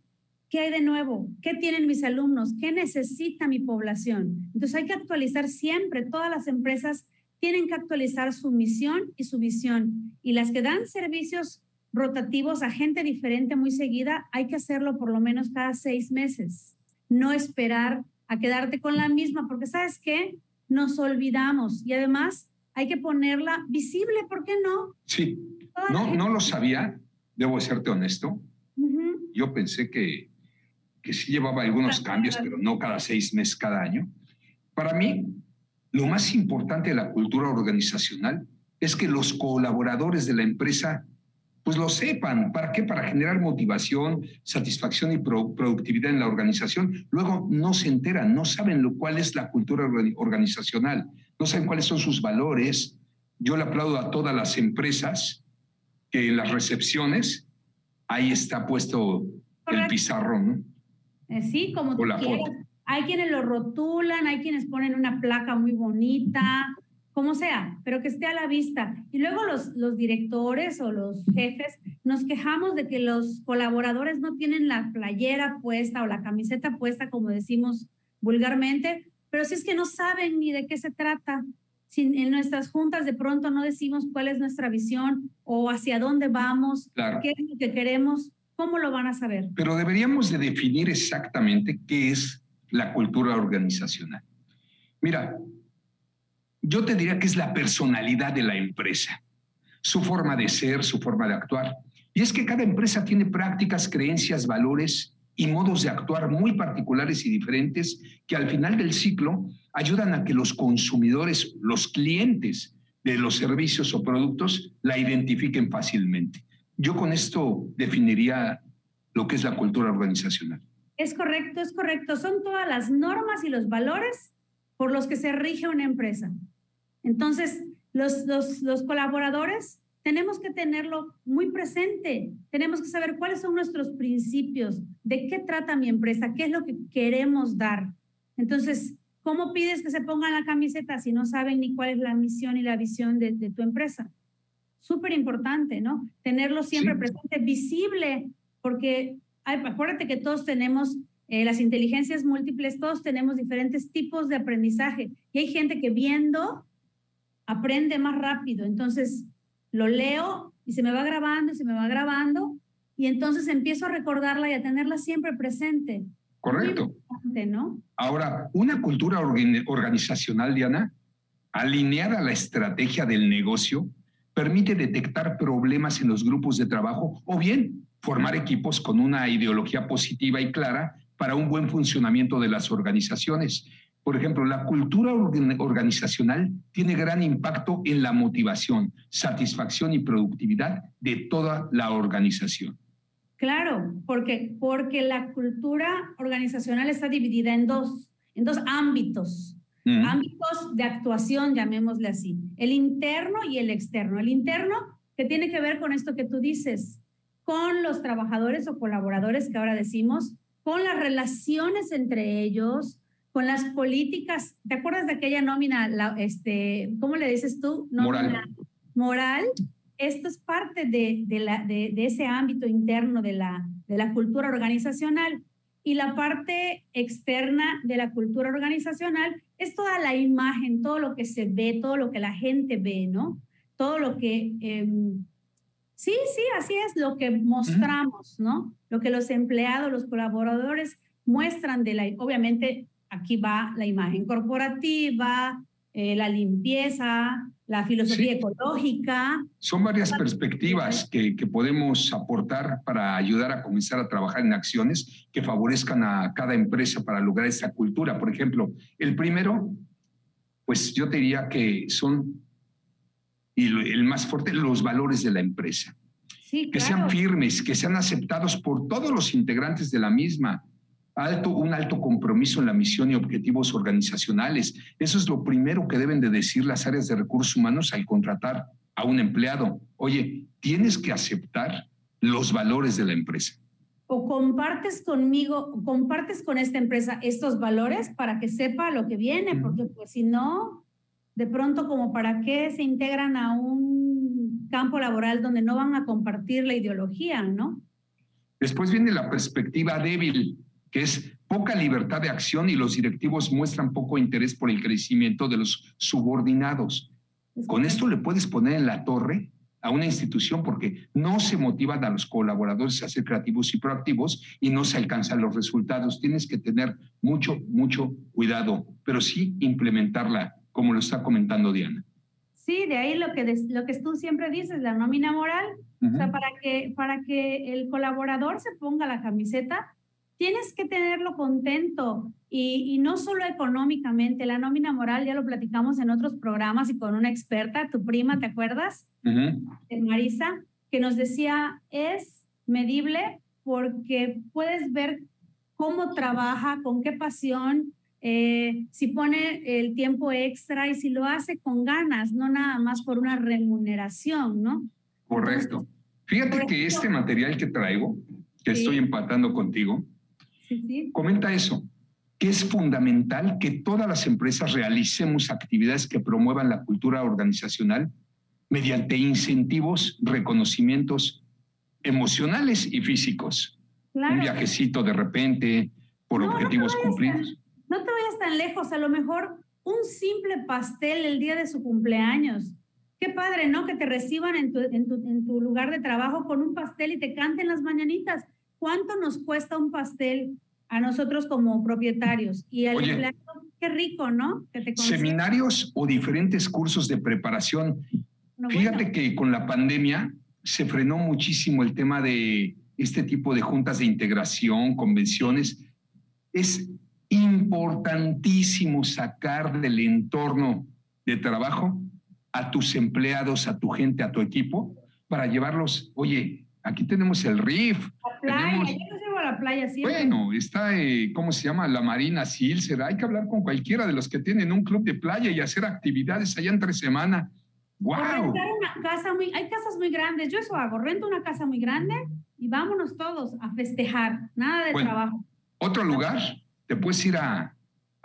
[0.49, 1.27] ¿Qué hay de nuevo?
[1.41, 2.53] ¿Qué tienen mis alumnos?
[2.59, 4.51] ¿Qué necesita mi población?
[4.53, 6.05] Entonces hay que actualizar siempre.
[6.05, 7.05] Todas las empresas
[7.39, 10.17] tienen que actualizar su misión y su visión.
[10.21, 11.61] Y las que dan servicios
[11.93, 16.75] rotativos a gente diferente muy seguida, hay que hacerlo por lo menos cada seis meses.
[17.09, 20.37] No esperar a quedarte con la misma, porque sabes qué?
[20.67, 24.95] Nos olvidamos y además hay que ponerla visible, ¿por qué no?
[25.05, 25.39] Sí,
[25.91, 26.99] no, no lo sabía,
[27.35, 28.39] debo serte honesto
[29.35, 30.29] yo pensé que,
[31.01, 34.09] que sí llevaba algunos cambios, pero no cada seis meses, cada año.
[34.73, 35.25] Para mí,
[35.91, 38.47] lo más importante de la cultura organizacional
[38.79, 41.05] es que los colaboradores de la empresa
[41.63, 42.51] pues lo sepan.
[42.51, 42.83] ¿Para qué?
[42.83, 47.07] Para generar motivación, satisfacción y productividad en la organización.
[47.09, 51.85] Luego no se enteran, no saben lo cuál es la cultura organizacional, no saben cuáles
[51.85, 52.97] son sus valores,
[53.39, 55.43] yo le aplaudo a todas las empresas
[56.11, 57.44] que en las recepciones
[58.07, 59.25] ahí está puesto
[59.67, 60.75] el pizarrón, ¿no?
[61.27, 62.03] Eh, sí, como tú
[62.85, 66.67] Hay quienes lo rotulan, hay quienes ponen una placa muy bonita,
[67.13, 68.95] como sea, pero que esté a la vista.
[69.11, 74.35] Y luego los, los directores o los jefes nos quejamos de que los colaboradores no
[74.35, 77.87] tienen la playera puesta o la camiseta puesta, como decimos
[78.21, 81.43] vulgarmente, pero si es que no saben ni de qué se trata.
[81.95, 86.27] Si en nuestras juntas de pronto no decimos cuál es nuestra visión o hacia dónde
[86.27, 86.89] vamos,
[87.21, 89.49] qué es lo que queremos, ¿Cómo lo van a saber?
[89.55, 94.23] Pero deberíamos de definir exactamente qué es la cultura organizacional.
[95.01, 95.37] Mira,
[96.61, 99.21] yo te diría que es la personalidad de la empresa,
[99.81, 101.75] su forma de ser, su forma de actuar.
[102.13, 107.25] Y es que cada empresa tiene prácticas, creencias, valores y modos de actuar muy particulares
[107.25, 113.17] y diferentes que al final del ciclo ayudan a que los consumidores, los clientes de
[113.17, 116.43] los servicios o productos la identifiquen fácilmente.
[116.77, 118.61] Yo con esto definiría
[119.13, 120.61] lo que es la cultura organizacional.
[120.97, 122.15] Es correcto, es correcto.
[122.15, 124.33] Son todas las normas y los valores
[124.77, 126.31] por los que se rige una empresa.
[127.03, 128.25] Entonces, los,
[128.61, 132.31] los, colaboradores tenemos que tenerlo muy presente.
[132.51, 136.63] Tenemos que saber cuáles son nuestros principios, de qué trata mi empresa, qué es lo
[136.63, 137.91] que queremos dar.
[138.37, 142.13] Entonces, ¿cómo pides que se pongan la camiseta si no saben ni cuál es la
[142.13, 144.11] misión y la visión de, de tu empresa?
[144.85, 146.07] súper importante, ¿no?
[146.21, 148.29] Tenerlo siempre presente, visible,
[148.61, 150.95] porque acuérdate que todos tenemos
[151.27, 156.63] eh, las inteligencias múltiples, todos tenemos diferentes tipos de aprendizaje y hay gente que viendo
[157.47, 159.25] aprende más rápido, entonces
[159.75, 162.55] lo leo y se me va grabando y se me va grabando
[162.95, 166.05] y entonces empiezo a recordarla y a tenerla siempre presente.
[166.39, 166.93] Correcto.
[167.47, 167.81] ¿no?
[167.97, 170.93] Ahora, una cultura organizacional, Diana,
[171.51, 173.89] alineada a la estrategia del negocio,
[174.33, 179.87] permite detectar problemas en los grupos de trabajo o bien formar equipos con una ideología
[179.87, 183.65] positiva y clara para un buen funcionamiento de las organizaciones.
[184.05, 191.27] Por ejemplo, la cultura organizacional tiene gran impacto en la motivación, satisfacción y productividad de
[191.29, 192.77] toda la organización.
[193.35, 200.83] Claro, porque, porque la cultura organizacional está dividida en dos, en dos ámbitos ámbitos de
[200.83, 204.19] actuación, llamémosle así, el interno y el externo.
[204.19, 204.75] El interno,
[205.15, 206.99] que tiene que ver con esto que tú dices,
[207.43, 212.99] con los trabajadores o colaboradores que ahora decimos, con las relaciones entre ellos,
[213.35, 214.55] con las políticas.
[214.65, 217.89] ¿Te acuerdas de aquella nómina, este, ¿cómo le dices tú?
[217.91, 218.47] moral.
[218.93, 219.43] Moral.
[219.97, 224.13] Esto es parte de, de, la, de, de ese ámbito interno de la, de la
[224.13, 225.43] cultura organizacional.
[225.83, 231.25] Y la parte externa de la cultura organizacional es toda la imagen, todo lo que
[231.25, 233.37] se ve, todo lo que la gente ve, ¿no?
[233.75, 234.53] Todo lo que...
[234.61, 235.25] Em,
[235.95, 238.73] sí, sí, así es lo que mostramos, ¿no?
[238.87, 242.03] Lo que los empleados, los colaboradores muestran de la...
[242.17, 245.63] Obviamente, aquí va la imagen corporativa,
[245.93, 249.43] eh, la limpieza, la filosofía ecológica.
[249.59, 255.27] Son varias perspectivas que, que, podemos aportar para ayudar a comenzar a trabajar en acciones
[255.31, 258.19] que favorezcan a cada empresa para lograr esa cultura.
[258.19, 259.71] Por ejemplo, el primero,
[260.65, 262.41] pues yo te diría que son,
[263.55, 265.95] y el más fuerte, los valores de la empresa.
[266.43, 270.61] Sí, que sean firmes, que sean aceptados por todos los integrantes de la misma
[271.15, 274.75] alto, un alto compromiso en la misión y objetivos organizacionales.
[274.99, 278.65] Eso es lo primero que deben de decir las áreas de recursos humanos al contratar
[278.95, 279.79] a un empleado.
[279.95, 281.87] Oye, tienes que aceptar
[282.19, 283.53] los valores de la empresa.
[284.07, 289.55] O compartes conmigo, compartes con esta empresa estos valores para que sepa lo que viene,
[289.55, 290.85] porque pues si no,
[291.33, 296.05] de pronto como para qué se integran a un campo laboral donde no van a
[296.05, 297.81] compartir la ideología, ¿no?
[298.59, 300.64] Después viene la perspectiva débil
[300.95, 305.49] que es poca libertad de acción y los directivos muestran poco interés por el crecimiento
[305.49, 307.11] de los subordinados.
[307.67, 312.05] Con esto le puedes poner en la torre a una institución porque no se motivan
[312.05, 316.21] a los colaboradores a ser creativos y proactivos y no se alcanzan los resultados.
[316.21, 322.05] Tienes que tener mucho, mucho cuidado, pero sí implementarla, como lo está comentando Diana.
[322.53, 325.65] Sí, de ahí lo que, lo que tú siempre dices, la nómina moral.
[326.01, 329.94] O sea, para que, para que el colaborador se ponga la camiseta,
[330.37, 336.09] tienes que tenerlo contento y, no solo económicamente, la nómina moral ya lo platicamos en
[336.09, 339.07] otros programas y con una experta, tu prima, ¿te acuerdas?
[340.01, 345.21] Marisa, que nos decía, es medible porque puedes ver
[345.75, 351.57] cómo trabaja, con qué pasión, eh, si pone el tiempo extra y si lo hace
[351.57, 354.87] con ganas, no nada más por una remuneración, ¿no?
[355.27, 355.85] Correcto.
[356.25, 358.17] Fíjate que este material que traigo,
[358.63, 360.03] que estoy empatando contigo,
[361.11, 361.83] comenta eso,
[362.37, 368.11] que es fundamental que todas las empresas realicemos actividades que promuevan la cultura organizacional
[368.69, 371.43] mediante incentivos, reconocimientos
[372.03, 373.79] emocionales y físicos.
[374.13, 375.91] Un viajecito de repente
[376.27, 377.57] por objetivos cumplidos.
[377.87, 381.83] no te vayas tan lejos, a lo mejor un simple pastel el día de su
[381.83, 382.73] cumpleaños.
[383.19, 383.85] Qué padre, ¿no?
[383.85, 387.13] Que te reciban en tu, en tu, en tu lugar de trabajo con un pastel
[387.13, 388.43] y te canten las mañanitas.
[388.79, 390.57] ¿Cuánto nos cuesta un pastel
[390.89, 392.65] a nosotros como propietarios?
[392.69, 393.37] Y al empleado,
[393.79, 394.65] qué rico, ¿no?
[394.95, 398.03] Seminarios o diferentes cursos de preparación.
[398.69, 400.33] Fíjate que con la pandemia
[400.63, 405.83] se frenó muchísimo el tema de este tipo de juntas de integración, convenciones.
[406.53, 406.89] Es
[407.29, 410.85] importantísimo sacar del entorno
[411.25, 411.99] de trabajo
[412.51, 414.95] a tus empleados, a tu gente, a tu equipo,
[415.27, 418.09] para llevarlos, oye, aquí tenemos el RIF.
[418.23, 420.13] La playa, yo no llevo a la playa siempre.
[420.13, 421.87] Bueno, está, eh, ¿cómo se llama?
[421.87, 423.01] La Marina Silser.
[423.01, 425.83] Hay que hablar con cualquiera de los que tienen un club de playa y hacer
[425.83, 427.51] actividades allá entre semana.
[427.97, 428.51] ¡Wow!
[428.51, 430.49] Una casa muy, hay casas muy grandes.
[430.49, 432.13] Yo eso hago, rento una casa muy grande
[432.57, 434.51] y vámonos todos a festejar.
[434.55, 435.43] Nada de trabajo.
[435.79, 436.39] Otro lugar,
[436.85, 437.74] te puedes ir a,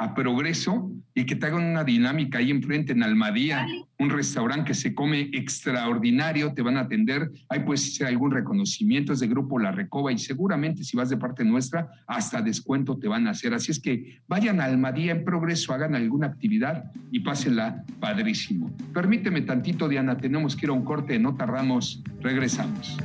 [0.01, 3.67] a Progreso y que te hagan una dinámica ahí enfrente en Almadía,
[3.99, 9.13] un restaurante que se come extraordinario, te van a atender, ahí puedes hacer algún reconocimiento,
[9.13, 13.09] es de Grupo La Recoba y seguramente si vas de parte nuestra, hasta descuento te
[13.09, 13.53] van a hacer.
[13.53, 18.75] Así es que vayan a Almadía en Progreso, hagan alguna actividad y pásenla padrísimo.
[18.95, 22.97] Permíteme tantito, Diana, tenemos que ir a un corte, no tardamos, regresamos.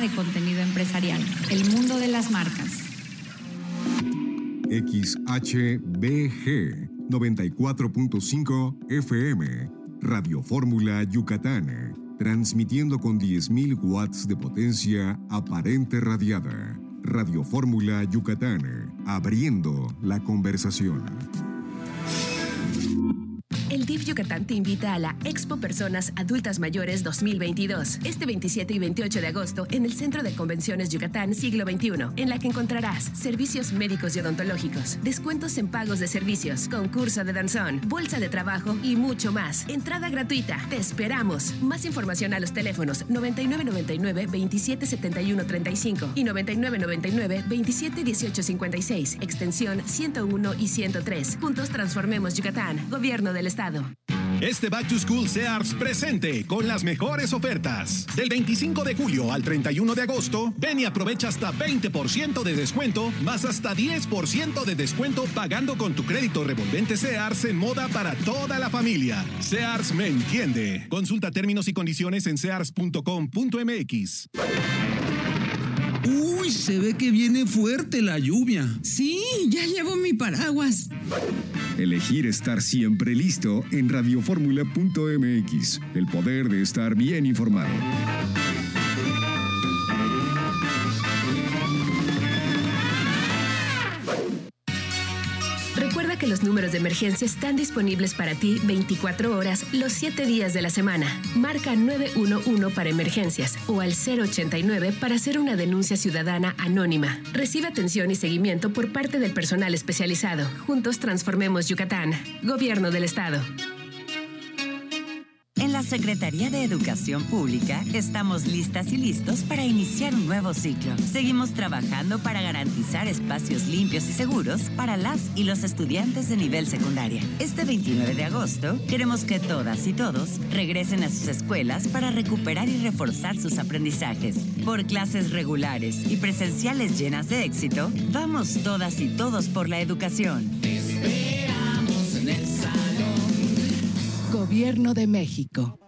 [0.00, 2.78] De contenido empresarial, El Mundo de las Marcas.
[4.70, 5.90] XHBG
[7.10, 16.80] 94.5 FM, Radio Fórmula Yucatán, transmitiendo con 10.000 watts de potencia aparente radiada.
[17.02, 21.04] Radio Fórmula Yucatán, abriendo la conversación.
[24.04, 29.26] Yucatán te invita a la Expo Personas Adultas Mayores 2022, este 27 y 28 de
[29.26, 34.16] agosto en el Centro de Convenciones Yucatán Siglo XXI, en la que encontrarás servicios médicos
[34.16, 39.32] y odontológicos, descuentos en pagos de servicios, concurso de danzón, bolsa de trabajo y mucho
[39.32, 39.68] más.
[39.68, 40.58] Entrada gratuita.
[40.70, 41.54] Te esperamos.
[41.60, 51.38] Más información a los teléfonos 9999 2771 35 y 9999 271856, extensión 101 y 103.
[51.40, 52.88] Juntos transformemos Yucatán.
[52.90, 53.89] Gobierno del Estado.
[54.40, 58.06] Este Back to School Sears presente con las mejores ofertas.
[58.16, 63.12] Del 25 de julio al 31 de agosto, ven y aprovecha hasta 20% de descuento,
[63.22, 68.58] más hasta 10% de descuento pagando con tu crédito revolvente Sears en moda para toda
[68.58, 69.22] la familia.
[69.40, 70.86] Sears me entiende.
[70.88, 74.30] Consulta términos y condiciones en sears.com.mx.
[76.06, 78.66] Uy, se ve que viene fuerte la lluvia.
[78.82, 80.88] Sí, ya llevo mi paraguas.
[81.78, 85.80] Elegir estar siempre listo en radioformula.mx.
[85.94, 87.70] El poder de estar bien informado.
[96.30, 100.70] Los números de emergencia están disponibles para ti 24 horas los 7 días de la
[100.70, 101.20] semana.
[101.34, 107.20] Marca 911 para emergencias o al 089 para hacer una denuncia ciudadana anónima.
[107.32, 110.48] Recibe atención y seguimiento por parte del personal especializado.
[110.66, 112.12] Juntos transformemos Yucatán.
[112.44, 113.42] Gobierno del Estado.
[115.80, 120.92] La Secretaría de Educación Pública estamos listas y listos para iniciar un nuevo ciclo.
[121.10, 126.66] Seguimos trabajando para garantizar espacios limpios y seguros para las y los estudiantes de nivel
[126.66, 127.22] secundaria.
[127.38, 132.68] Este 29 de agosto queremos que todas y todos regresen a sus escuelas para recuperar
[132.68, 134.36] y reforzar sus aprendizajes.
[134.66, 140.46] Por clases regulares y presenciales llenas de éxito, vamos todas y todos por la educación.
[144.50, 145.78] Gobierno de México.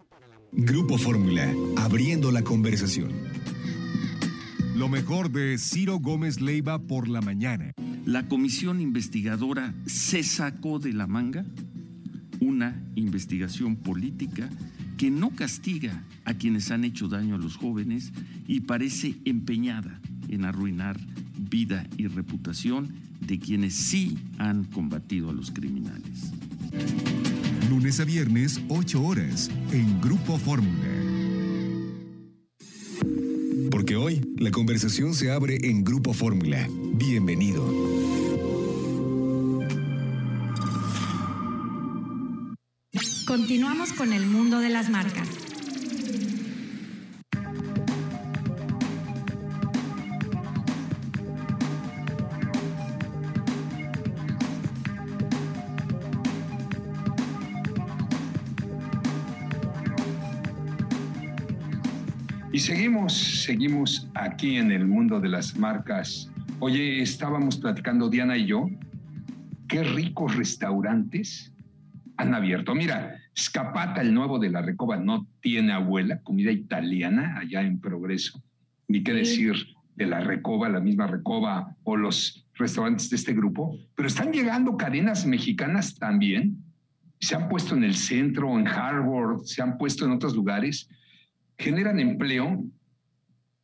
[0.53, 3.11] Grupo Fórmula, abriendo la conversación.
[4.77, 7.73] Lo mejor de Ciro Gómez Leiva por la mañana.
[8.07, 11.45] La comisión investigadora se sacó de la manga
[12.39, 14.49] una investigación política
[14.97, 18.13] que no castiga a quienes han hecho daño a los jóvenes
[18.47, 21.01] y parece empeñada en arruinar
[21.37, 26.33] vida y reputación de quienes sí han combatido a los criminales.
[27.69, 30.89] Lunes a viernes, 8 horas, en Grupo Fórmula.
[33.71, 36.69] Porque hoy la conversación se abre en Grupo Fórmula.
[36.95, 37.65] Bienvenido.
[43.27, 45.52] Continuamos con el mundo de las marcas.
[63.43, 66.31] Seguimos, aquí en el mundo de las marcas.
[66.61, 68.71] Oye, estábamos platicando Diana y yo,
[69.69, 71.53] qué ricos restaurantes
[72.17, 72.75] han abierto.
[72.75, 78.43] Mira, Scapata, el nuevo de la Recoba, no tiene abuela, comida italiana allá en Progreso.
[78.87, 79.55] Ni qué decir
[79.97, 84.77] de la Recoba, la misma Recoba o los restaurantes de este grupo, pero están llegando
[84.77, 86.59] cadenas mexicanas también.
[87.19, 90.89] Se han puesto en el centro, en Harvard, se han puesto en otros lugares
[91.59, 92.65] generan empleo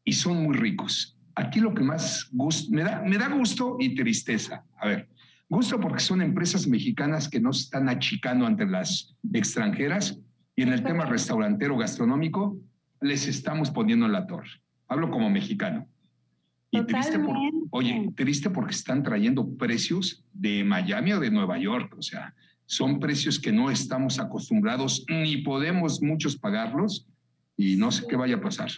[0.08, 1.18] y son muy ricos.
[1.34, 4.64] Aquí lo que más gusto, me da, me da gusto y tristeza.
[4.80, 5.06] A ver,
[5.50, 10.18] gusto porque son empresas mexicanas que no se están achicando ante las extranjeras
[10.56, 12.56] y en el tema restaurantero gastronómico
[13.02, 14.48] les estamos poniendo en la torre.
[14.88, 15.86] Hablo como mexicano.
[16.70, 17.36] Y triste por,
[17.70, 21.94] oye, triste porque están trayendo precios de Miami o de Nueva York.
[21.98, 27.06] O sea, son precios que no estamos acostumbrados ni podemos muchos pagarlos
[27.58, 28.70] y no sé qué vaya a pasar.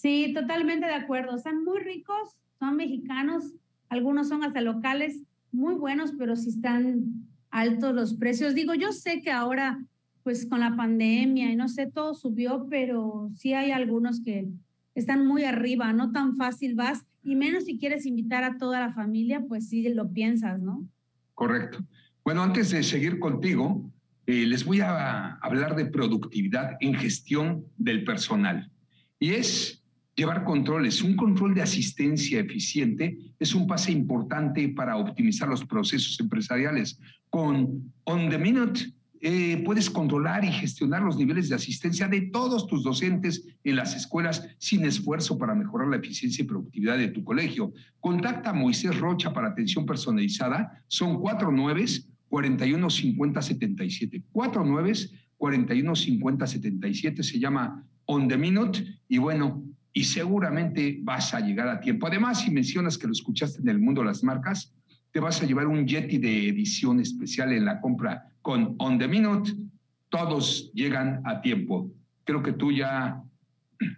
[0.00, 1.34] Sí, totalmente de acuerdo.
[1.34, 3.56] Están muy ricos, son mexicanos,
[3.88, 8.54] algunos son hasta locales, muy buenos, pero sí están altos los precios.
[8.54, 9.84] Digo, yo sé que ahora,
[10.22, 14.46] pues con la pandemia y no sé, todo subió, pero sí hay algunos que
[14.94, 18.92] están muy arriba, no tan fácil vas, y menos si quieres invitar a toda la
[18.92, 20.86] familia, pues sí lo piensas, ¿no?
[21.34, 21.80] Correcto.
[22.22, 23.90] Bueno, antes de seguir contigo,
[24.26, 28.70] eh, les voy a hablar de productividad en gestión del personal.
[29.18, 29.77] Y es
[30.18, 31.02] llevar controles.
[31.02, 36.98] Un control de asistencia eficiente es un pase importante para optimizar los procesos empresariales.
[37.30, 38.80] Con On the Minute
[39.20, 43.94] eh, puedes controlar y gestionar los niveles de asistencia de todos tus docentes en las
[43.94, 47.72] escuelas sin esfuerzo para mejorar la eficiencia y productividad de tu colegio.
[48.00, 50.84] Contacta a Moisés Rocha para atención personalizada.
[50.88, 54.22] Son cuatro nueves 41 50 77.
[54.32, 57.22] Cuatro nueves, 41 50 77.
[57.22, 58.84] Se llama On the Minute.
[59.08, 59.64] Y bueno,
[59.98, 62.06] y seguramente vas a llegar a tiempo.
[62.06, 64.72] Además, si mencionas que lo escuchaste en el mundo de las marcas,
[65.10, 69.08] te vas a llevar un Yeti de edición especial en la compra con On the
[69.08, 69.50] Minute.
[70.08, 71.90] Todos llegan a tiempo.
[72.22, 73.20] Creo que tú ya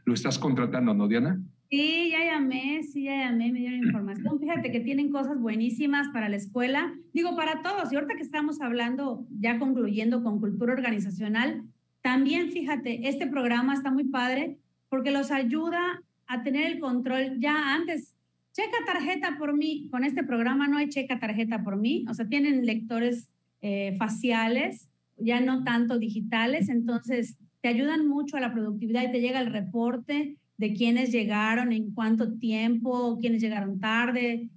[0.07, 1.39] lo estás contratando, ¿no, Diana?
[1.69, 4.41] Sí, ya llamé, sí, ya llamé, me dieron información.
[4.41, 7.93] Fíjate que tienen cosas buenísimas para la escuela, digo, para todos.
[7.93, 11.63] Y ahorita que estamos hablando, ya concluyendo con cultura organizacional,
[12.01, 14.57] también fíjate, este programa está muy padre
[14.91, 18.15] porque los ayuda a tener el control ya antes.
[18.53, 19.89] Checa tarjeta por mí.
[19.91, 22.05] Con este programa no hay checa tarjeta por mí.
[22.11, 23.31] O sea, tienen lectores
[23.63, 26.69] eh, faciales, ya no tanto digitales.
[26.69, 31.73] Entonces, te ayudan mucho a la productividad y te llega el reporte de quiénes llegaron,
[31.73, 34.51] en cuánto tiempo, quiénes llegaron tarde,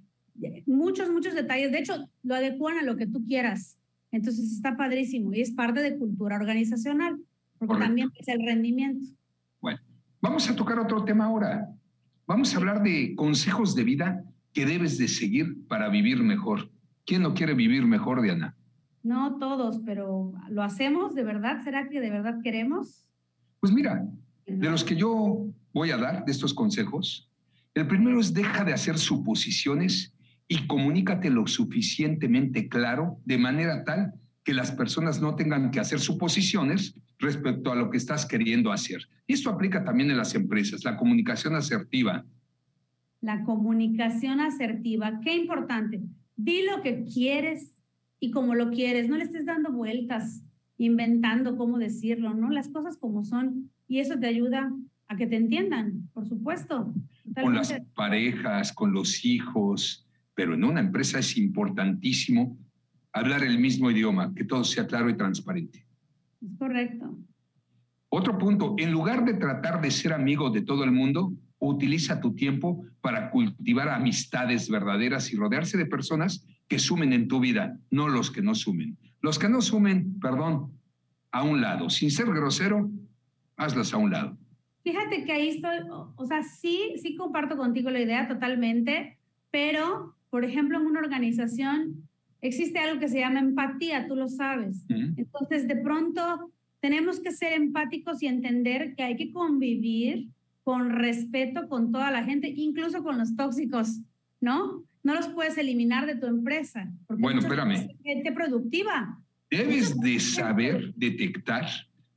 [0.66, 1.72] muchos, muchos detalles.
[1.72, 3.78] De hecho, lo adecuan a lo que tú quieras.
[4.10, 7.18] Entonces está padrísimo y es parte de cultura organizacional,
[7.58, 9.06] porque también es el rendimiento.
[10.24, 11.68] Vamos a tocar otro tema ahora.
[12.26, 16.70] Vamos a hablar de consejos de vida que debes de seguir para vivir mejor.
[17.04, 18.56] ¿Quién no quiere vivir mejor, Diana?
[19.02, 21.62] No todos, pero ¿lo hacemos de verdad?
[21.62, 23.06] ¿Será que de verdad queremos?
[23.60, 24.08] Pues mira,
[24.46, 27.30] de los que yo voy a dar de estos consejos.
[27.74, 30.14] El primero es deja de hacer suposiciones
[30.48, 36.00] y comunícate lo suficientemente claro de manera tal que las personas no tengan que hacer
[36.00, 39.08] suposiciones respecto a lo que estás queriendo hacer.
[39.26, 42.24] Y esto aplica también en las empresas, la comunicación asertiva.
[43.20, 46.02] La comunicación asertiva, qué importante.
[46.36, 47.74] Di lo que quieres
[48.20, 50.42] y como lo quieres, no le estés dando vueltas,
[50.78, 52.50] inventando cómo decirlo, ¿no?
[52.50, 53.70] Las cosas como son.
[53.86, 54.72] Y eso te ayuda
[55.08, 56.94] a que te entiendan, por supuesto.
[57.40, 62.58] Con las parejas, con los hijos, pero en una empresa es importantísimo
[63.12, 65.83] hablar el mismo idioma, que todo sea claro y transparente.
[66.44, 67.18] Es correcto.
[68.08, 72.34] Otro punto, en lugar de tratar de ser amigo de todo el mundo, utiliza tu
[72.34, 78.08] tiempo para cultivar amistades verdaderas y rodearse de personas que sumen en tu vida, no
[78.08, 78.98] los que no sumen.
[79.20, 80.72] Los que no sumen, perdón,
[81.30, 82.90] a un lado, sin ser grosero,
[83.56, 84.38] hazlas a un lado.
[84.82, 89.18] Fíjate que ahí estoy, o sea, sí, sí comparto contigo la idea totalmente,
[89.50, 92.08] pero, por ejemplo, en una organización
[92.44, 94.84] existe algo que se llama empatía, tú lo sabes.
[94.88, 100.28] Entonces, de pronto, tenemos que ser empáticos y entender que hay que convivir
[100.62, 104.00] con respeto con toda la gente, incluso con los tóxicos,
[104.40, 104.84] ¿no?
[105.02, 106.90] No los puedes eliminar de tu empresa.
[107.08, 107.88] Bueno, espérame.
[108.02, 109.18] Gente productiva.
[109.50, 111.66] Debes de saber detectar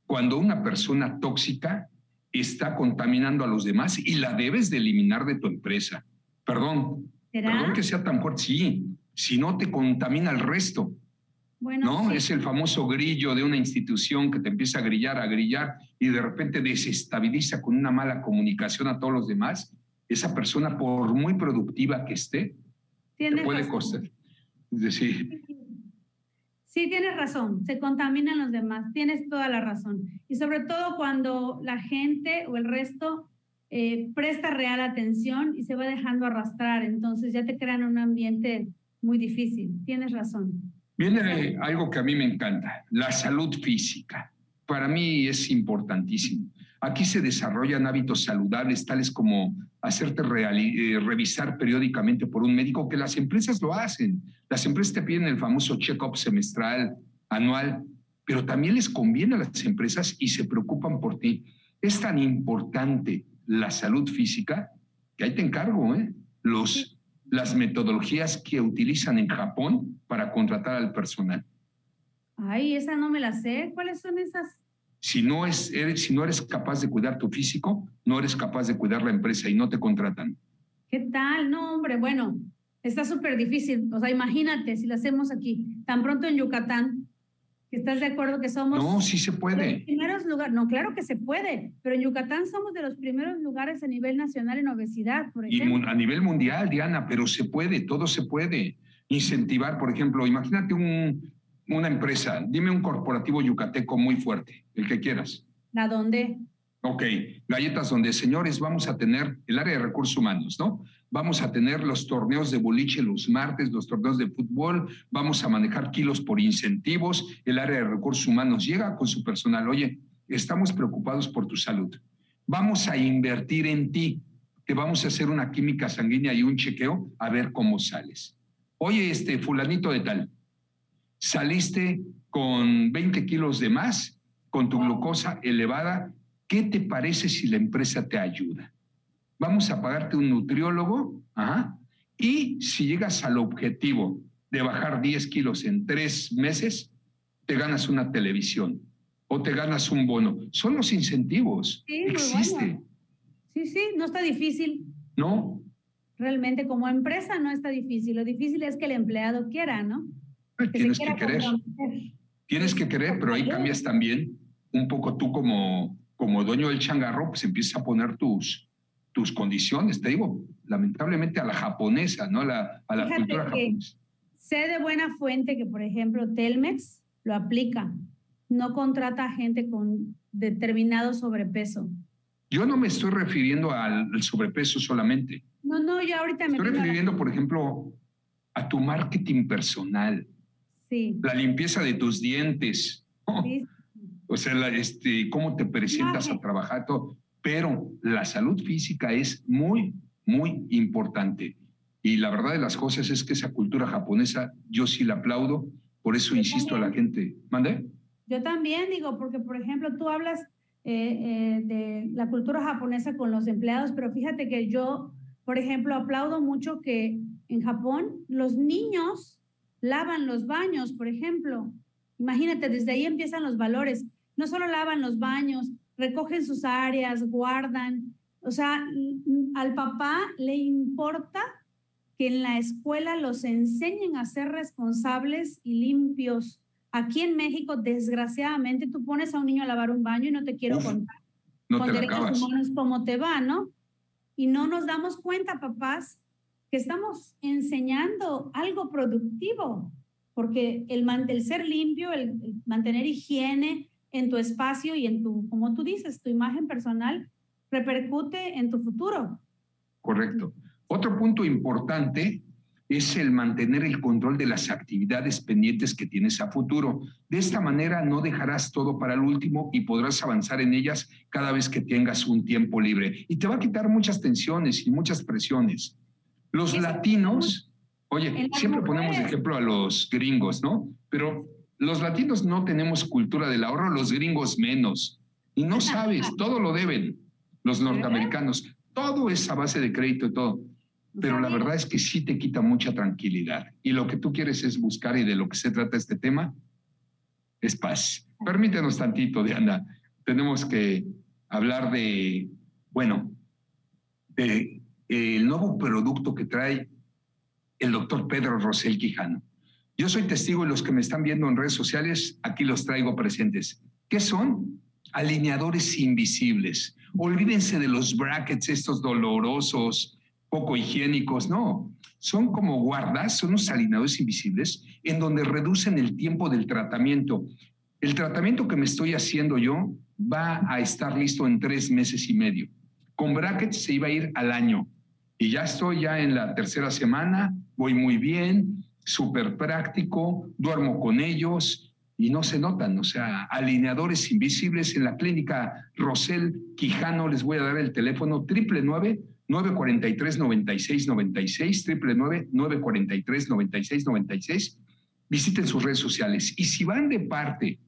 [0.06, 1.88] cuando una persona tóxica
[2.32, 6.04] está contaminando a los demás y la debes de eliminar de tu empresa.
[6.44, 8.86] Perdón, perdón que sea tan fuerte, sí,
[9.18, 10.92] si no te contamina el resto.
[11.60, 12.12] ¿no?
[12.12, 16.06] Es el famoso grillo de una institución que te empieza a grillar, a grillar y
[16.06, 19.74] de repente desestabiliza con una mala comunicación a todos los demás.
[20.08, 22.54] Esa persona, por muy productiva que esté,
[23.16, 24.02] te puede costar.
[24.70, 25.42] Es decir.
[26.66, 30.08] Sí, tienes razón, se contaminan los demás, tienes toda la razón.
[30.28, 33.28] Y sobre todo cuando la gente o el resto
[33.70, 38.68] eh, presta real atención y se va dejando arrastrar, entonces ya te crean un ambiente
[39.02, 40.72] muy difícil, tienes razón.
[40.96, 44.32] Viene algo que a mí me encanta, la salud física.
[44.66, 46.50] Para mí es importantísimo.
[46.80, 52.96] Aquí se desarrollan hábitos saludables, tales como hacerte eh, revisar periódicamente por un médico, que
[52.96, 54.22] las empresas lo hacen.
[54.48, 56.96] Las empresas te piden el famoso check-up semestral,
[57.28, 57.84] anual,
[58.24, 61.44] pero también les conviene a las empresas y se preocupan por ti.
[61.80, 64.70] Es tan importante la salud física
[65.16, 66.12] que ahí te encargo, ¿eh?
[66.42, 66.97] Los
[67.30, 71.44] las metodologías que utilizan en Japón para contratar al personal.
[72.36, 73.72] Ay, esa no me la sé.
[73.74, 74.58] ¿Cuáles son esas?
[75.00, 78.66] Si no, es, eres, si no eres capaz de cuidar tu físico, no eres capaz
[78.66, 80.36] de cuidar la empresa y no te contratan.
[80.90, 81.50] ¿Qué tal?
[81.50, 82.38] No, hombre, bueno,
[82.82, 83.92] está súper difícil.
[83.92, 86.97] O sea, imagínate si lo hacemos aquí, tan pronto en Yucatán,
[87.70, 88.82] ¿Estás de acuerdo que somos?
[88.82, 89.72] No, sí se puede.
[89.72, 93.38] Los primeros lugares, no, claro que se puede, pero en Yucatán somos de los primeros
[93.40, 95.78] lugares a nivel nacional en obesidad, por ejemplo.
[95.78, 98.76] Y a nivel mundial, Diana, pero se puede, todo se puede.
[99.08, 101.32] Incentivar, por ejemplo, imagínate un,
[101.68, 105.46] una empresa, dime un corporativo yucateco muy fuerte, el que quieras.
[105.74, 106.38] ¿A dónde?
[106.80, 107.02] Ok,
[107.46, 110.84] galletas donde, señores, vamos a tener el área de recursos humanos, ¿no?
[111.10, 115.48] Vamos a tener los torneos de boliche los martes, los torneos de fútbol, vamos a
[115.48, 119.98] manejar kilos por incentivos, el área de recursos humanos llega con su personal, oye,
[120.28, 121.96] estamos preocupados por tu salud,
[122.46, 124.20] vamos a invertir en ti,
[124.66, 128.36] te vamos a hacer una química sanguínea y un chequeo a ver cómo sales.
[128.76, 130.30] Oye, este fulanito de tal,
[131.18, 136.12] saliste con 20 kilos de más, con tu glucosa elevada,
[136.46, 138.74] ¿qué te parece si la empresa te ayuda?
[139.38, 141.22] Vamos a pagarte un nutriólogo,
[142.16, 144.20] y si llegas al objetivo
[144.50, 146.90] de bajar 10 kilos en tres meses,
[147.46, 148.80] te ganas una televisión
[149.28, 150.38] o te ganas un bono.
[150.50, 151.84] Son los incentivos.
[151.86, 152.80] Sí, Existe.
[153.54, 154.84] Sí, sí, no está difícil.
[155.16, 155.62] No.
[156.18, 158.16] Realmente como empresa no está difícil.
[158.16, 160.04] Lo difícil es que el empleado quiera, ¿no?
[160.72, 161.42] tienes que querer.
[162.46, 164.38] Tienes que querer, pero ahí cambias también
[164.72, 168.67] un poco tú como, como dueño del changarro, pues empiezas a poner tus,
[169.12, 172.40] tus condiciones, te digo, lamentablemente a la japonesa, ¿no?
[172.42, 173.96] A la, a la cultura japonesa.
[174.36, 177.92] Sé de buena fuente que, por ejemplo, Telmex lo aplica,
[178.48, 181.88] no contrata a gente con determinado sobrepeso.
[182.50, 185.44] Yo no me estoy refiriendo al, sobrepeso solamente.
[185.62, 187.92] No, no, yo ahorita me estoy refiriendo, por ejemplo,
[188.54, 190.26] a tu marketing personal.
[190.88, 191.18] Sí.
[191.22, 193.04] La limpieza de tus dientes.
[194.30, 197.16] O sea, la, este, cómo te presentas a trabajar, todo
[197.48, 199.94] pero la salud física es muy,
[200.26, 201.56] muy importante.
[202.02, 205.66] Y la verdad de las cosas es que esa cultura japonesa yo sí la aplaudo,
[206.02, 207.38] por eso insisto a la gente.
[207.48, 207.86] ¿Mande?
[208.26, 210.42] Yo también digo, porque por ejemplo tú hablas
[210.84, 215.14] eh, eh, de la cultura japonesa con los empleados, pero fíjate que yo,
[215.46, 217.18] por ejemplo, aplaudo mucho que
[217.48, 219.40] en Japón los niños
[219.80, 221.72] lavan los baños, por ejemplo.
[222.18, 224.04] Imagínate, desde ahí empiezan los valores.
[224.38, 228.14] No solo lavan los baños, recogen sus áreas, guardan.
[228.40, 228.82] O sea,
[229.54, 231.42] al papá le importa
[232.16, 236.60] que en la escuela los enseñen a ser responsables y limpios.
[236.92, 240.44] Aquí en México, desgraciadamente, tú pones a un niño a lavar un baño y no
[240.44, 241.16] te quiero contar
[241.68, 243.70] no con derechos humanos cómo te va, ¿no?
[244.36, 246.18] Y no nos damos cuenta, papás,
[246.70, 249.90] que estamos enseñando algo productivo,
[250.34, 255.74] porque el, el ser limpio, el mantener higiene, en tu espacio y en tu, como
[255.74, 257.28] tú dices, tu imagen personal
[257.70, 259.38] repercute en tu futuro.
[260.00, 260.52] Correcto.
[260.86, 262.42] Otro punto importante,
[262.88, 267.02] es el mantener el control de las actividades pendientes que tienes a futuro.
[267.28, 271.52] De esta manera no dejarás todo para el último y podrás avanzar en ellas cada
[271.52, 273.26] vez que tengas un tiempo libre.
[273.28, 275.96] Y te va a quitar muchas tensiones y muchas presiones.
[276.50, 277.70] Los latinos,
[278.08, 280.88] oye, siempre ponemos de ejemplo a los gringos, ¿no?
[281.10, 281.46] Pero
[281.78, 285.20] los latinos no tenemos cultura del ahorro, los gringos menos.
[285.54, 287.18] Y no sabes, todo lo deben
[287.64, 288.74] los norteamericanos.
[288.92, 290.60] Todo es a base de crédito y todo
[291.20, 293.66] pero la verdad es que sí te quita mucha tranquilidad.
[293.82, 296.54] Y lo que tú quieres es buscar, y de lo que se trata este tema,
[297.60, 298.28] es paz.
[298.44, 299.84] Permítenos tantito, Diana.
[300.24, 301.04] Tenemos que
[301.48, 302.48] hablar de,
[302.90, 303.32] bueno,
[304.28, 306.88] de el nuevo producto que trae
[307.78, 309.42] el doctor Pedro Rosel Quijano.
[310.00, 313.16] Yo soy testigo y los que me están viendo en redes sociales, aquí los traigo
[313.16, 313.82] presentes.
[314.08, 314.80] ¿Qué son?
[315.12, 316.94] Alineadores invisibles.
[317.16, 320.16] Olvídense de los brackets estos dolorosos,
[320.48, 321.92] poco higiénicos, no.
[322.20, 327.44] Son como guardas, son unos alineadores invisibles en donde reducen el tiempo del tratamiento.
[328.00, 332.34] El tratamiento que me estoy haciendo yo va a estar listo en tres meses y
[332.34, 332.68] medio.
[333.16, 334.86] Con brackets se iba a ir al año.
[335.38, 341.20] Y ya estoy ya en la tercera semana, voy muy bien, súper práctico, duermo con
[341.20, 342.98] ellos y no se notan.
[342.98, 348.44] O sea, alineadores invisibles en la clínica Rosel Quijano, les voy a dar el teléfono
[348.44, 354.78] triple nueve 943 96 96, triple 943 96 96.
[355.30, 356.52] Visiten sus redes sociales.
[356.56, 357.78] Y si van de parte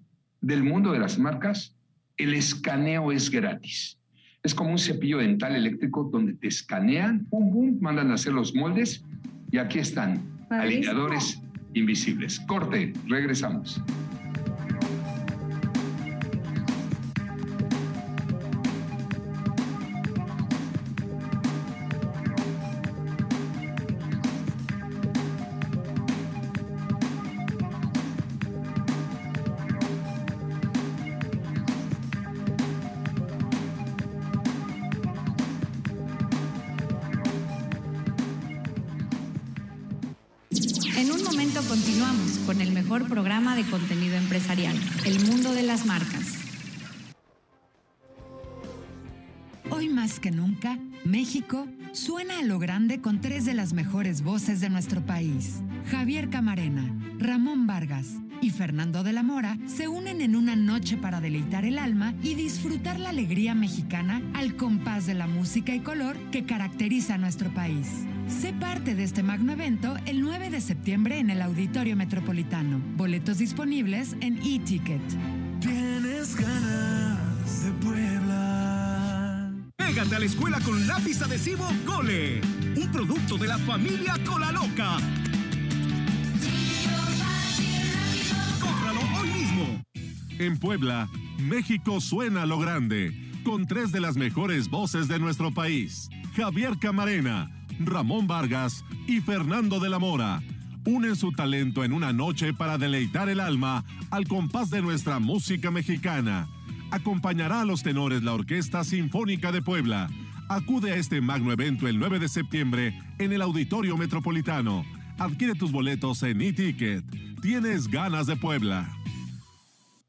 [0.41, 1.77] del mundo de las marcas,
[2.17, 3.99] el escaneo es gratis.
[4.43, 8.55] Es como un cepillo dental eléctrico donde te escanean, pum, pum, mandan a hacer los
[8.55, 9.05] moldes
[9.51, 11.41] y aquí están, alineadores
[11.75, 12.41] invisibles.
[12.41, 13.81] Corte, regresamos.
[52.99, 55.63] Con tres de las mejores voces de nuestro país.
[55.91, 61.21] Javier Camarena, Ramón Vargas y Fernando de la Mora se unen en una noche para
[61.21, 66.17] deleitar el alma y disfrutar la alegría mexicana al compás de la música y color
[66.33, 67.87] que caracteriza a nuestro país.
[68.27, 72.81] Sé parte de este magno evento el 9 de septiembre en el Auditorio Metropolitano.
[72.97, 75.03] Boletos disponibles en e-ticket.
[75.61, 78.40] Tienes ganas de Puebla.
[80.01, 82.41] Pégate a la escuela con lápiz adhesivo Cole,
[82.75, 84.97] un producto de la familia Cola Loca.
[88.63, 89.83] Cómpralo hoy mismo.
[90.39, 91.07] En Puebla,
[91.39, 93.13] México suena lo grande,
[93.45, 96.09] con tres de las mejores voces de nuestro país.
[96.35, 100.41] Javier Camarena Ramón Vargas y Fernando de la Mora
[100.87, 105.71] unen su talento en una noche para deleitar el alma al compás de nuestra música
[105.71, 106.49] mexicana.
[106.91, 110.11] Acompañará a los tenores la Orquesta Sinfónica de Puebla.
[110.49, 114.85] Acude a este magno evento el 9 de septiembre en el Auditorio Metropolitano.
[115.19, 117.05] Adquiere tus boletos en e-ticket.
[117.41, 118.89] Tienes ganas de Puebla.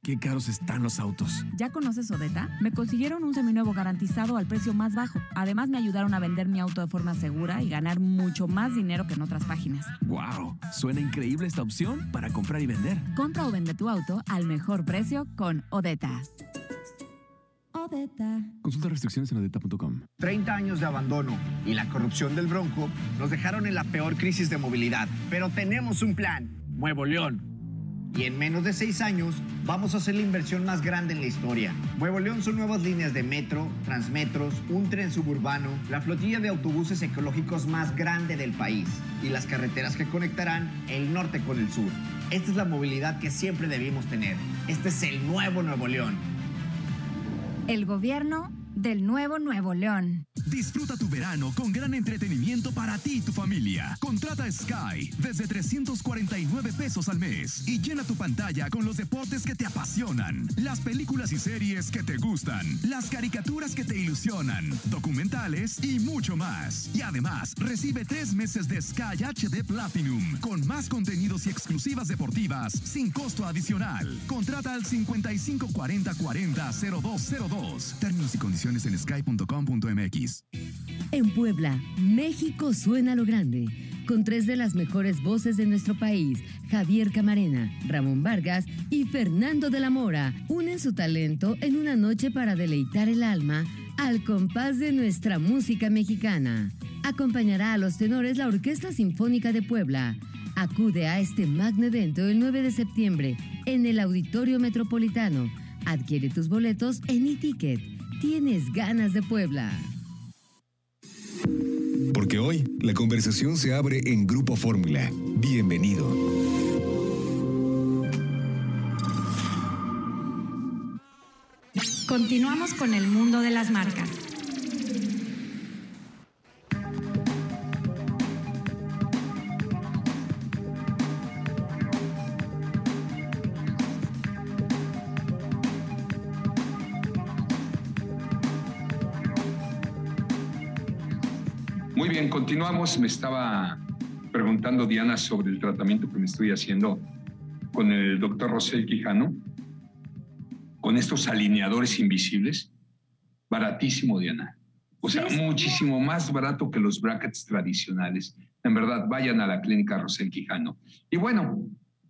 [0.03, 1.45] Qué caros están los autos.
[1.57, 2.49] ¿Ya conoces Odeta?
[2.59, 5.19] Me consiguieron un seminuevo garantizado al precio más bajo.
[5.36, 9.05] Además me ayudaron a vender mi auto de forma segura y ganar mucho más dinero
[9.05, 9.86] que en otras páginas.
[10.07, 10.57] ¡Wow!
[10.73, 12.97] Suena increíble esta opción para comprar y vender.
[13.15, 16.23] Compra o vende tu auto al mejor precio con Odeta.
[17.86, 18.41] Odeta.
[18.61, 20.01] Consulta restricciones en odeta.com.
[20.19, 24.49] 30 años de abandono y la corrupción del Bronco nos dejaron en la peor crisis
[24.49, 25.07] de movilidad.
[25.29, 26.49] Pero tenemos un plan.
[26.69, 27.51] Nuevo León
[28.15, 31.27] y en menos de seis años vamos a hacer la inversión más grande en la
[31.27, 31.73] historia.
[31.97, 37.01] Nuevo León son nuevas líneas de metro, transmetros, un tren suburbano, la flotilla de autobuses
[37.01, 38.88] ecológicos más grande del país
[39.23, 41.89] y las carreteras que conectarán el norte con el sur.
[42.32, 44.36] Esta es la movilidad que siempre debimos tener.
[44.67, 46.15] Este es el nuevo Nuevo León.
[47.72, 50.26] El gobierno del nuevo Nuevo León.
[50.47, 53.97] Disfruta tu verano con gran entretenimiento para ti y tu familia.
[53.99, 59.55] Contrata Sky desde 349 pesos al mes y llena tu pantalla con los deportes que
[59.55, 65.84] te apasionan, las películas y series que te gustan, las caricaturas que te ilusionan, documentales
[65.84, 66.89] y mucho más.
[66.93, 72.74] Y además, recibe tres meses de Sky HD Platinum con más contenidos y exclusivas deportivas
[72.74, 74.19] sin costo adicional.
[74.28, 77.95] Contrata al 5540 40 0202.
[77.99, 80.45] Términos y condiciones en sky.com.mx.
[81.12, 83.66] En Puebla, México suena lo grande
[84.12, 86.39] con tres de las mejores voces de nuestro país,
[86.70, 92.30] Javier Camarena, Ramón Vargas y Fernando de la Mora, unen su talento en una noche
[92.30, 93.64] para deleitar el alma
[93.97, 96.72] al compás de nuestra música mexicana.
[97.03, 100.18] Acompañará a los tenores la Orquesta Sinfónica de Puebla.
[100.57, 105.49] Acude a este magno evento el 9 de septiembre en el Auditorio Metropolitano.
[105.86, 108.00] Adquiere tus boletos en e-ticket.
[108.22, 109.72] Tienes ganas de Puebla.
[112.13, 115.09] Porque hoy la conversación se abre en Grupo Fórmula.
[115.38, 116.05] Bienvenido.
[122.07, 124.20] Continuamos con el mundo de las marcas.
[142.51, 142.99] Continuamos.
[142.99, 143.79] Me estaba
[144.29, 146.99] preguntando Diana sobre el tratamiento que me estoy haciendo
[147.73, 149.33] con el doctor Rosel Quijano,
[150.81, 152.69] con estos alineadores invisibles.
[153.49, 154.57] Baratísimo, Diana.
[154.99, 158.35] O sea, muchísimo más barato que los brackets tradicionales.
[158.65, 160.77] En verdad, vayan a la clínica Rosel Quijano.
[161.09, 161.57] Y bueno,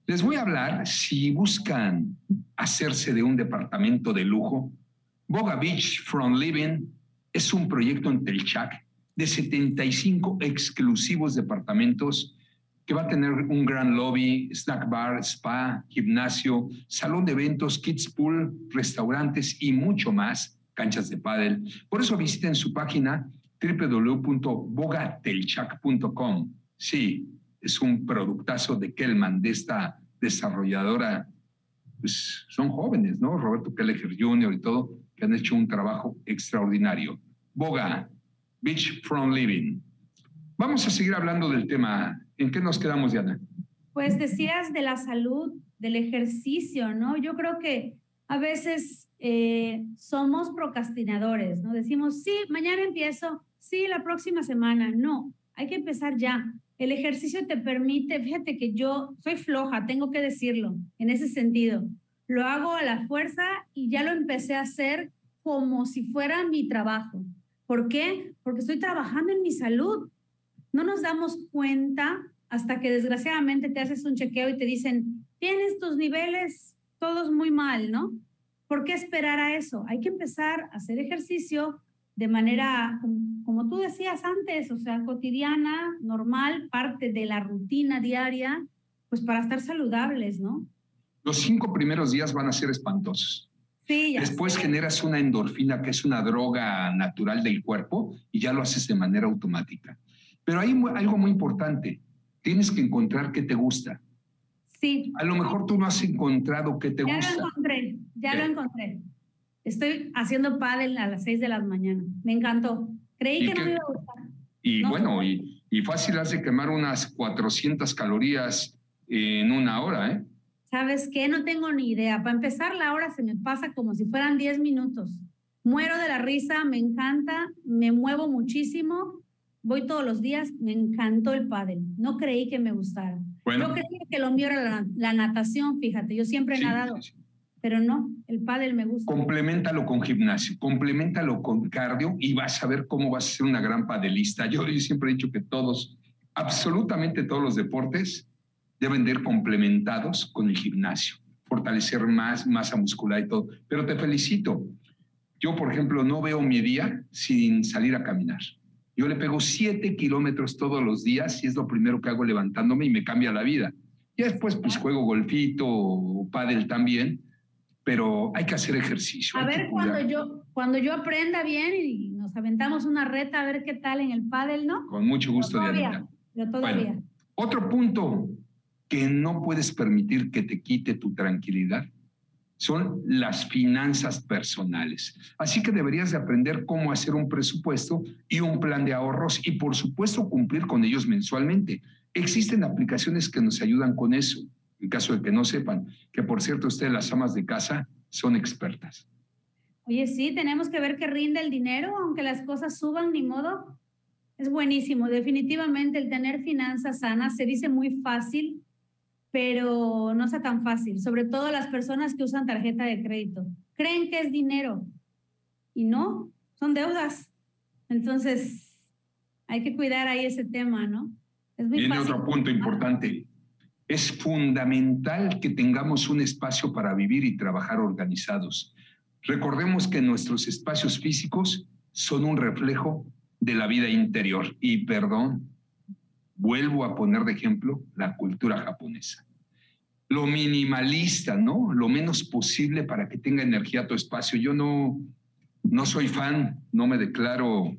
[0.07, 2.17] les voy a hablar si buscan
[2.55, 4.71] hacerse de un departamento de lujo.
[5.27, 6.87] Boga Beach From Living
[7.31, 12.35] es un proyecto en Telchac de 75 exclusivos departamentos
[12.85, 18.09] que va a tener un gran lobby, snack bar, spa, gimnasio, salón de eventos, kids
[18.09, 21.61] pool, restaurantes y mucho más, canchas de pádel.
[21.89, 23.29] Por eso visiten su página
[23.61, 26.53] www.bogatelchac.com.
[26.77, 27.29] Sí,
[27.61, 31.29] es un productazo de Kellman, de esta desarrolladora.
[31.99, 33.37] Pues son jóvenes, ¿no?
[33.37, 34.53] Roberto Kelleher Jr.
[34.53, 37.19] y todo, que han hecho un trabajo extraordinario.
[37.53, 38.09] Boga,
[38.61, 39.81] Beach from Living.
[40.57, 42.21] Vamos a seguir hablando del tema.
[42.37, 43.39] ¿En qué nos quedamos, Diana?
[43.93, 47.17] Pues decías de la salud, del ejercicio, ¿no?
[47.17, 47.95] Yo creo que
[48.27, 51.73] a veces eh, somos procrastinadores, ¿no?
[51.73, 54.91] Decimos, sí, mañana empiezo, sí, la próxima semana.
[54.95, 56.53] No, hay que empezar ya.
[56.77, 61.83] El ejercicio te permite, fíjate que yo soy floja, tengo que decirlo, en ese sentido.
[62.27, 63.43] Lo hago a la fuerza
[63.73, 67.25] y ya lo empecé a hacer como si fuera mi trabajo.
[67.71, 68.35] ¿Por qué?
[68.43, 70.09] Porque estoy trabajando en mi salud.
[70.73, 72.19] No nos damos cuenta
[72.49, 77.49] hasta que desgraciadamente te haces un chequeo y te dicen, tienes tus niveles todos muy
[77.49, 78.11] mal, ¿no?
[78.67, 79.85] ¿Por qué esperar a eso?
[79.87, 81.79] Hay que empezar a hacer ejercicio
[82.17, 82.99] de manera,
[83.45, 88.67] como tú decías antes, o sea, cotidiana, normal, parte de la rutina diaria,
[89.07, 90.65] pues para estar saludables, ¿no?
[91.23, 93.49] Los cinco primeros días van a ser espantosos.
[93.87, 98.87] Después generas una endorfina, que es una droga natural del cuerpo, y ya lo haces
[98.87, 99.97] de manera automática.
[100.43, 101.99] Pero hay algo muy importante.
[102.41, 104.01] Tienes que encontrar qué te gusta.
[104.79, 105.11] Sí.
[105.19, 107.19] A lo mejor tú no has encontrado qué te gusta.
[107.19, 108.97] Ya lo encontré, ya lo encontré.
[109.63, 112.03] Estoy haciendo pádel a las seis de la mañana.
[112.23, 112.89] Me encantó.
[113.19, 114.15] Creí que no me iba a gustar.
[114.63, 118.75] Y bueno, y, y fácil hace quemar unas 400 calorías
[119.07, 120.23] en una hora, ¿eh?
[120.71, 121.27] ¿Sabes qué?
[121.27, 122.23] No tengo ni idea.
[122.23, 125.11] Para empezar, la hora se me pasa como si fueran 10 minutos.
[125.65, 129.19] Muero de la risa, me encanta, me muevo muchísimo.
[129.63, 131.81] Voy todos los días, me encantó el pádel.
[131.97, 133.19] No creí que me gustara.
[133.45, 136.95] Yo creí que lo mío era la, natación, fíjate, yo siempre he nadado.
[137.59, 139.13] Pero no, el pádel me gusta.
[139.13, 143.59] Complementalo con gimnasio, complementalo con cardio y vas a ver cómo vas a ser una
[143.59, 144.47] gran padelista.
[144.47, 145.97] Yo, yo siempre he dicho que todos,
[146.33, 148.30] absolutamente todos los deportes
[148.81, 151.15] deben de ir complementados con el gimnasio,
[151.45, 153.47] fortalecer más masa muscular y todo.
[153.67, 154.65] Pero te felicito.
[155.39, 158.41] Yo, por ejemplo, no veo mi día sin salir a caminar.
[158.97, 162.87] Yo le pego siete kilómetros todos los días y es lo primero que hago levantándome
[162.87, 163.71] y me cambia la vida.
[164.17, 167.21] Y después, pues juego golfito o pádel también,
[167.83, 169.39] pero hay que hacer ejercicio.
[169.39, 173.63] A ver, cuando yo, cuando yo aprenda bien y nos aventamos una reta, a ver
[173.63, 174.87] qué tal en el pádel, ¿no?
[174.87, 176.05] Con mucho gusto, todavía,
[176.51, 176.99] todavía.
[177.35, 178.27] otro punto
[178.91, 181.85] que no puedes permitir que te quite tu tranquilidad
[182.57, 185.17] son las finanzas personales.
[185.37, 189.51] Así que deberías de aprender cómo hacer un presupuesto y un plan de ahorros y
[189.53, 191.81] por supuesto cumplir con ellos mensualmente.
[192.13, 194.41] Existen aplicaciones que nos ayudan con eso,
[194.81, 198.35] en caso de que no sepan, que por cierto ustedes las amas de casa son
[198.35, 199.07] expertas.
[199.85, 203.79] Oye, sí, tenemos que ver que rinde el dinero, aunque las cosas suban, ni modo.
[204.37, 208.61] Es buenísimo, definitivamente el tener finanzas sanas se dice muy fácil,
[209.31, 213.45] pero no sea tan fácil, sobre todo las personas que usan tarjeta de crédito.
[213.75, 214.85] Creen que es dinero
[215.73, 216.29] y no,
[216.59, 217.31] son deudas.
[217.89, 218.77] Entonces,
[219.47, 221.11] hay que cuidar ahí ese tema, ¿no?
[221.57, 222.13] Es muy Viene fácil.
[222.13, 223.25] otro punto importante.
[223.87, 228.73] Es fundamental que tengamos un espacio para vivir y trabajar organizados.
[229.23, 233.05] Recordemos que nuestros espacios físicos son un reflejo
[233.39, 234.55] de la vida interior.
[234.59, 235.49] Y perdón,
[236.41, 239.23] vuelvo a poner de ejemplo la cultura japonesa.
[240.09, 241.71] Lo minimalista, ¿no?
[241.71, 244.39] Lo menos posible para que tenga energía tu espacio.
[244.39, 244.99] Yo no,
[245.63, 247.77] no soy fan, no me declaro,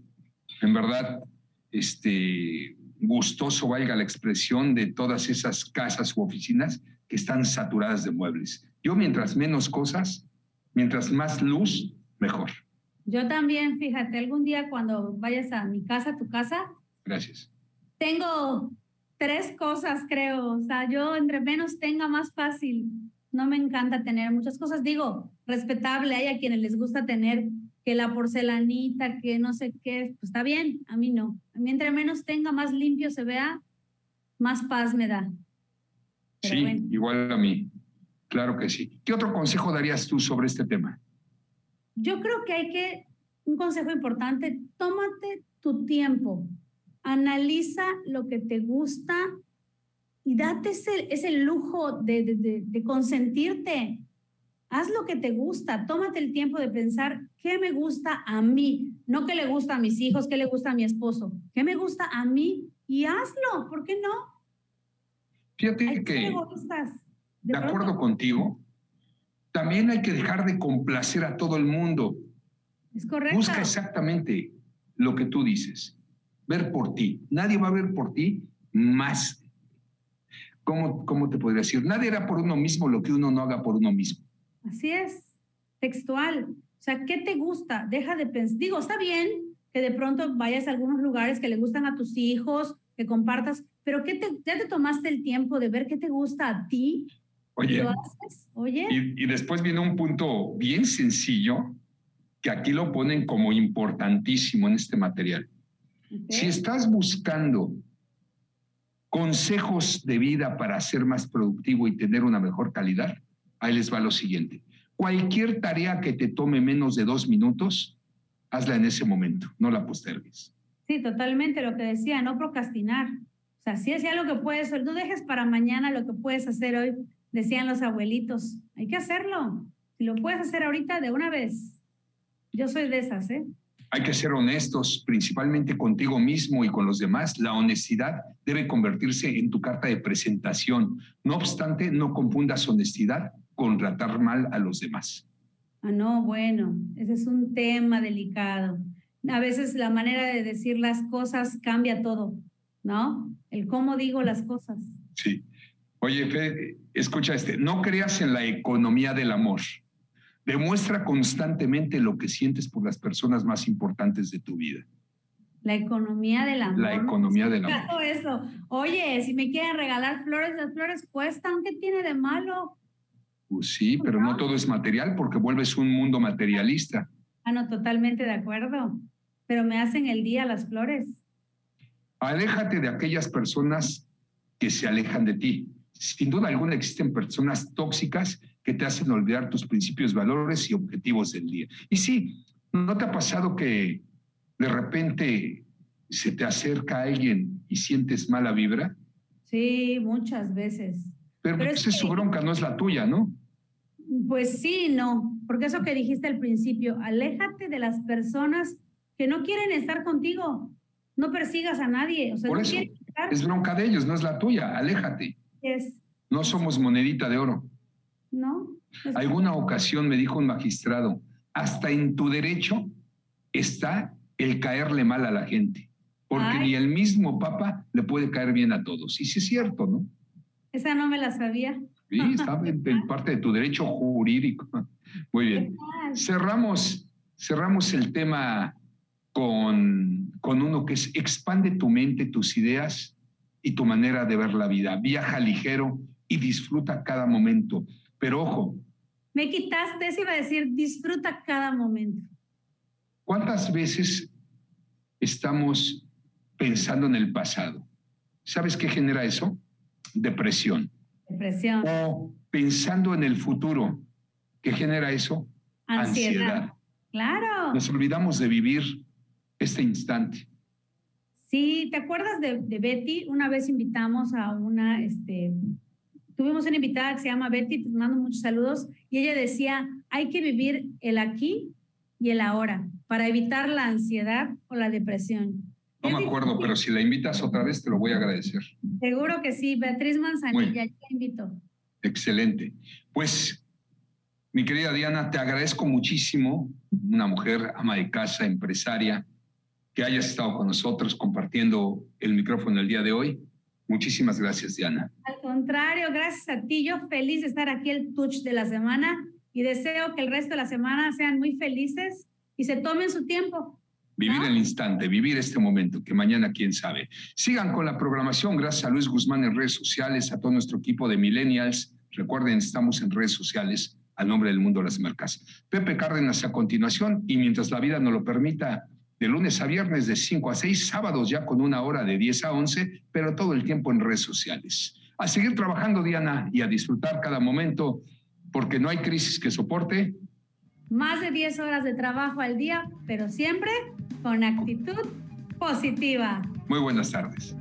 [0.62, 1.24] en verdad,
[1.72, 8.12] este, gustoso, valga la expresión, de todas esas casas u oficinas que están saturadas de
[8.12, 8.64] muebles.
[8.82, 10.24] Yo mientras menos cosas,
[10.72, 12.50] mientras más luz, mejor.
[13.04, 16.70] Yo también, fíjate, algún día cuando vayas a mi casa, a tu casa,
[17.04, 17.51] Gracias.
[18.02, 18.72] Tengo
[19.16, 20.54] tres cosas, creo.
[20.54, 22.90] O sea, yo entre menos tenga, más fácil.
[23.30, 24.82] No me encanta tener muchas cosas.
[24.82, 27.48] Digo, respetable, hay a quienes les gusta tener
[27.84, 31.38] que la porcelanita, que no sé qué, pues está bien, a mí no.
[31.54, 33.60] A mí entre menos tenga, más limpio se vea,
[34.38, 35.30] más paz me da.
[36.40, 36.86] Pero sí, bueno.
[36.90, 37.70] igual a mí.
[38.28, 38.98] Claro que sí.
[39.04, 40.98] ¿Qué otro consejo darías tú sobre este tema?
[41.94, 43.06] Yo creo que hay que,
[43.44, 46.44] un consejo importante, tómate tu tiempo,
[47.02, 49.14] analiza lo que te gusta
[50.24, 53.98] y date ese, ese lujo de, de, de, de consentirte.
[54.70, 58.92] Haz lo que te gusta, tómate el tiempo de pensar qué me gusta a mí,
[59.06, 61.74] no qué le gusta a mis hijos, qué le gusta a mi esposo, qué me
[61.74, 64.08] gusta a mí y hazlo, ¿por qué no?
[65.58, 67.00] Fíjate Hay que egoístas.
[67.42, 68.58] de acuerdo contigo,
[69.52, 72.16] también hay que dejar de complacer a todo el mundo.
[72.94, 73.36] Es correcto.
[73.36, 74.52] Busca exactamente
[74.96, 75.96] lo que tú dices.
[76.46, 77.20] Ver por ti.
[77.30, 79.44] Nadie va a ver por ti más.
[80.64, 81.84] ¿Cómo, cómo te podría decir?
[81.84, 84.24] Nadie hará por uno mismo lo que uno no haga por uno mismo.
[84.64, 85.24] Así es,
[85.80, 86.44] textual.
[86.50, 87.86] O sea, ¿qué te gusta?
[87.88, 88.58] Deja de pensar.
[88.58, 89.28] Digo, está bien
[89.72, 93.64] que de pronto vayas a algunos lugares que le gustan a tus hijos, que compartas,
[93.84, 97.06] pero ¿qué te, ya te tomaste el tiempo de ver qué te gusta a ti?
[97.54, 98.48] Oye, ¿Lo haces?
[98.54, 101.74] Oye, y, y después viene un punto bien sencillo
[102.40, 105.48] que aquí lo ponen como importantísimo en este material.
[106.28, 107.72] Si estás buscando
[109.08, 113.18] consejos de vida para ser más productivo y tener una mejor calidad,
[113.60, 114.62] ahí les va lo siguiente.
[114.96, 117.98] Cualquier tarea que te tome menos de dos minutos,
[118.50, 120.54] hazla en ese momento, no la postergues.
[120.86, 123.08] sí, totalmente lo que decía, no procrastinar.
[123.08, 126.48] O sea, si es ya lo que puedes, no dejes para mañana lo que puedes
[126.48, 126.94] hacer hoy,
[127.30, 128.58] decían los abuelitos.
[128.76, 129.66] Hay que hacerlo.
[129.96, 131.80] Si lo puedes hacer ahorita, de una vez.
[132.52, 133.44] Yo soy de esas, ¿eh?
[133.94, 137.38] Hay que ser honestos, principalmente contigo mismo y con los demás.
[137.38, 140.98] La honestidad debe convertirse en tu carta de presentación.
[141.22, 145.28] No obstante, no confundas honestidad con tratar mal a los demás.
[145.82, 148.78] Ah, no, bueno, ese es un tema delicado.
[149.28, 152.32] A veces la manera de decir las cosas cambia todo,
[152.82, 153.30] ¿no?
[153.50, 154.78] El cómo digo las cosas.
[155.16, 155.44] Sí.
[155.98, 157.58] Oye, Fe, escucha este.
[157.58, 159.60] No creas en la economía del amor.
[160.44, 164.84] Demuestra constantemente lo que sientes por las personas más importantes de tu vida.
[165.62, 166.80] La economía del amor.
[166.80, 168.02] La economía del amor.
[168.02, 168.42] Eso.
[168.68, 171.62] Oye, si me quieren regalar flores, las flores cuestan.
[171.62, 172.76] ¿Qué tiene de malo?
[173.46, 177.08] Pues sí, pero no todo es material porque vuelves un mundo materialista.
[177.44, 178.98] Ah, no, totalmente de acuerdo.
[179.46, 181.22] Pero me hacen el día las flores.
[182.18, 184.08] Aléjate de aquellas personas
[184.58, 185.68] que se alejan de ti.
[185.92, 191.32] Sin duda alguna existen personas tóxicas que te hacen olvidar tus principios, valores y objetivos
[191.32, 191.66] del día.
[191.90, 194.02] Y sí, ¿no te ha pasado que
[194.58, 195.64] de repente
[196.08, 198.96] se te acerca alguien y sientes mala vibra?
[199.44, 201.08] Sí, muchas veces.
[201.40, 203.32] Pero, Pero pues es es su bronca, no es la tuya, ¿no?
[204.28, 208.76] Pues sí, no, porque eso que dijiste al principio, aléjate de las personas
[209.18, 210.70] que no quieren estar contigo.
[211.16, 212.32] No persigas a nadie.
[212.32, 213.32] O sea, Por no eso estar.
[213.32, 214.76] es bronca de ellos, no es la tuya.
[214.76, 215.36] Aléjate.
[216.30, 217.64] No somos monedita de oro.
[218.32, 218.66] ¿No?
[219.04, 221.20] Es- Alguna ocasión me dijo un magistrado,
[221.54, 222.90] hasta en tu derecho
[223.52, 225.88] está el caerle mal a la gente,
[226.28, 226.68] porque Ay.
[226.68, 229.20] ni el mismo Papa le puede caer bien a todos.
[229.20, 230.04] Y sí es cierto, ¿no?
[230.72, 231.78] Esa no me la sabía.
[232.08, 234.66] Sí, está en, en parte de tu derecho jurídico.
[235.32, 235.76] Muy bien.
[236.14, 237.06] Cerramos,
[237.36, 238.74] cerramos el tema
[239.32, 243.14] con, con uno que es expande tu mente, tus ideas
[243.62, 244.96] y tu manera de ver la vida.
[244.96, 247.84] Viaja ligero y disfruta cada momento.
[248.22, 248.76] Pero ojo,
[249.34, 252.24] Me quitaste, eso iba a decir, disfruta cada momento.
[253.24, 254.30] ¿Cuántas veces
[255.18, 256.06] estamos
[256.56, 257.84] pensando en el pasado?
[258.44, 259.58] ¿Sabes qué genera eso?
[260.14, 260.88] Depresión.
[261.28, 263.98] Depresión, O pensando en el futuro.
[264.60, 265.48] ¿Qué genera eso?
[265.88, 266.74] ansiedad.
[267.10, 267.74] Claro.
[267.74, 268.82] Nos olvidamos de vivir
[269.58, 270.46] este instante.
[271.50, 273.26] Sí, ¿te acuerdas de, de Betty?
[273.28, 275.52] Una vez invitamos a una, este,
[276.36, 280.28] tuvimos una invitada que se llama Betty, te mando muchos saludos, y ella decía, hay
[280.28, 281.72] que vivir el aquí
[282.18, 285.74] y el ahora para evitar la ansiedad o la depresión.
[286.02, 288.62] No me acuerdo, pero si la invitas otra vez te lo voy a agradecer.
[288.98, 291.52] Seguro que sí, Beatriz Manzanilla, ya la invito.
[292.02, 292.72] Excelente.
[293.12, 293.64] Pues,
[294.52, 299.24] mi querida Diana, te agradezco muchísimo, una mujer ama de casa, empresaria,
[299.94, 303.38] que hayas estado con nosotros compartiendo el micrófono el día de hoy.
[303.86, 305.12] Muchísimas gracias, Diana.
[305.42, 306.84] Contrario, gracias a ti.
[306.84, 310.50] Yo feliz de estar aquí el touch de la semana y deseo que el resto
[310.50, 313.80] de la semana sean muy felices y se tomen su tiempo.
[314.16, 317.08] Vivir el instante, vivir este momento, que mañana quién sabe.
[317.34, 318.56] Sigan con la programación.
[318.56, 321.92] Gracias a Luis Guzmán en redes sociales, a todo nuestro equipo de Millennials.
[322.12, 325.44] Recuerden, estamos en redes sociales al nombre del mundo de las marcas.
[325.68, 328.86] Pepe Cárdenas a continuación y mientras la vida nos lo permita,
[329.18, 332.44] de lunes a viernes de 5 a 6, sábados ya con una hora de 10
[332.44, 335.01] a 11, pero todo el tiempo en redes sociales.
[335.22, 338.00] A seguir trabajando, Diana, y a disfrutar cada momento,
[338.50, 340.16] porque no hay crisis que soporte.
[340.90, 343.70] Más de 10 horas de trabajo al día, pero siempre
[344.20, 344.98] con actitud
[345.60, 346.42] positiva.
[346.66, 347.54] Muy buenas tardes.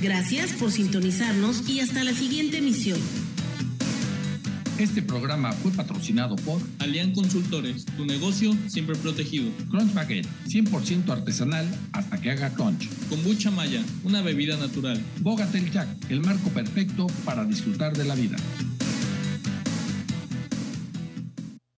[0.00, 3.00] Gracias por sintonizarnos y hasta la siguiente emisión.
[4.78, 9.50] Este programa fue patrocinado por Alian Consultores, tu negocio siempre protegido.
[9.70, 12.88] Crunch Baguette, 100% artesanal hasta que haga crunch.
[13.08, 15.02] Kombucha Maya, una bebida natural.
[15.20, 18.36] Bogatel Jack, el marco perfecto para disfrutar de la vida.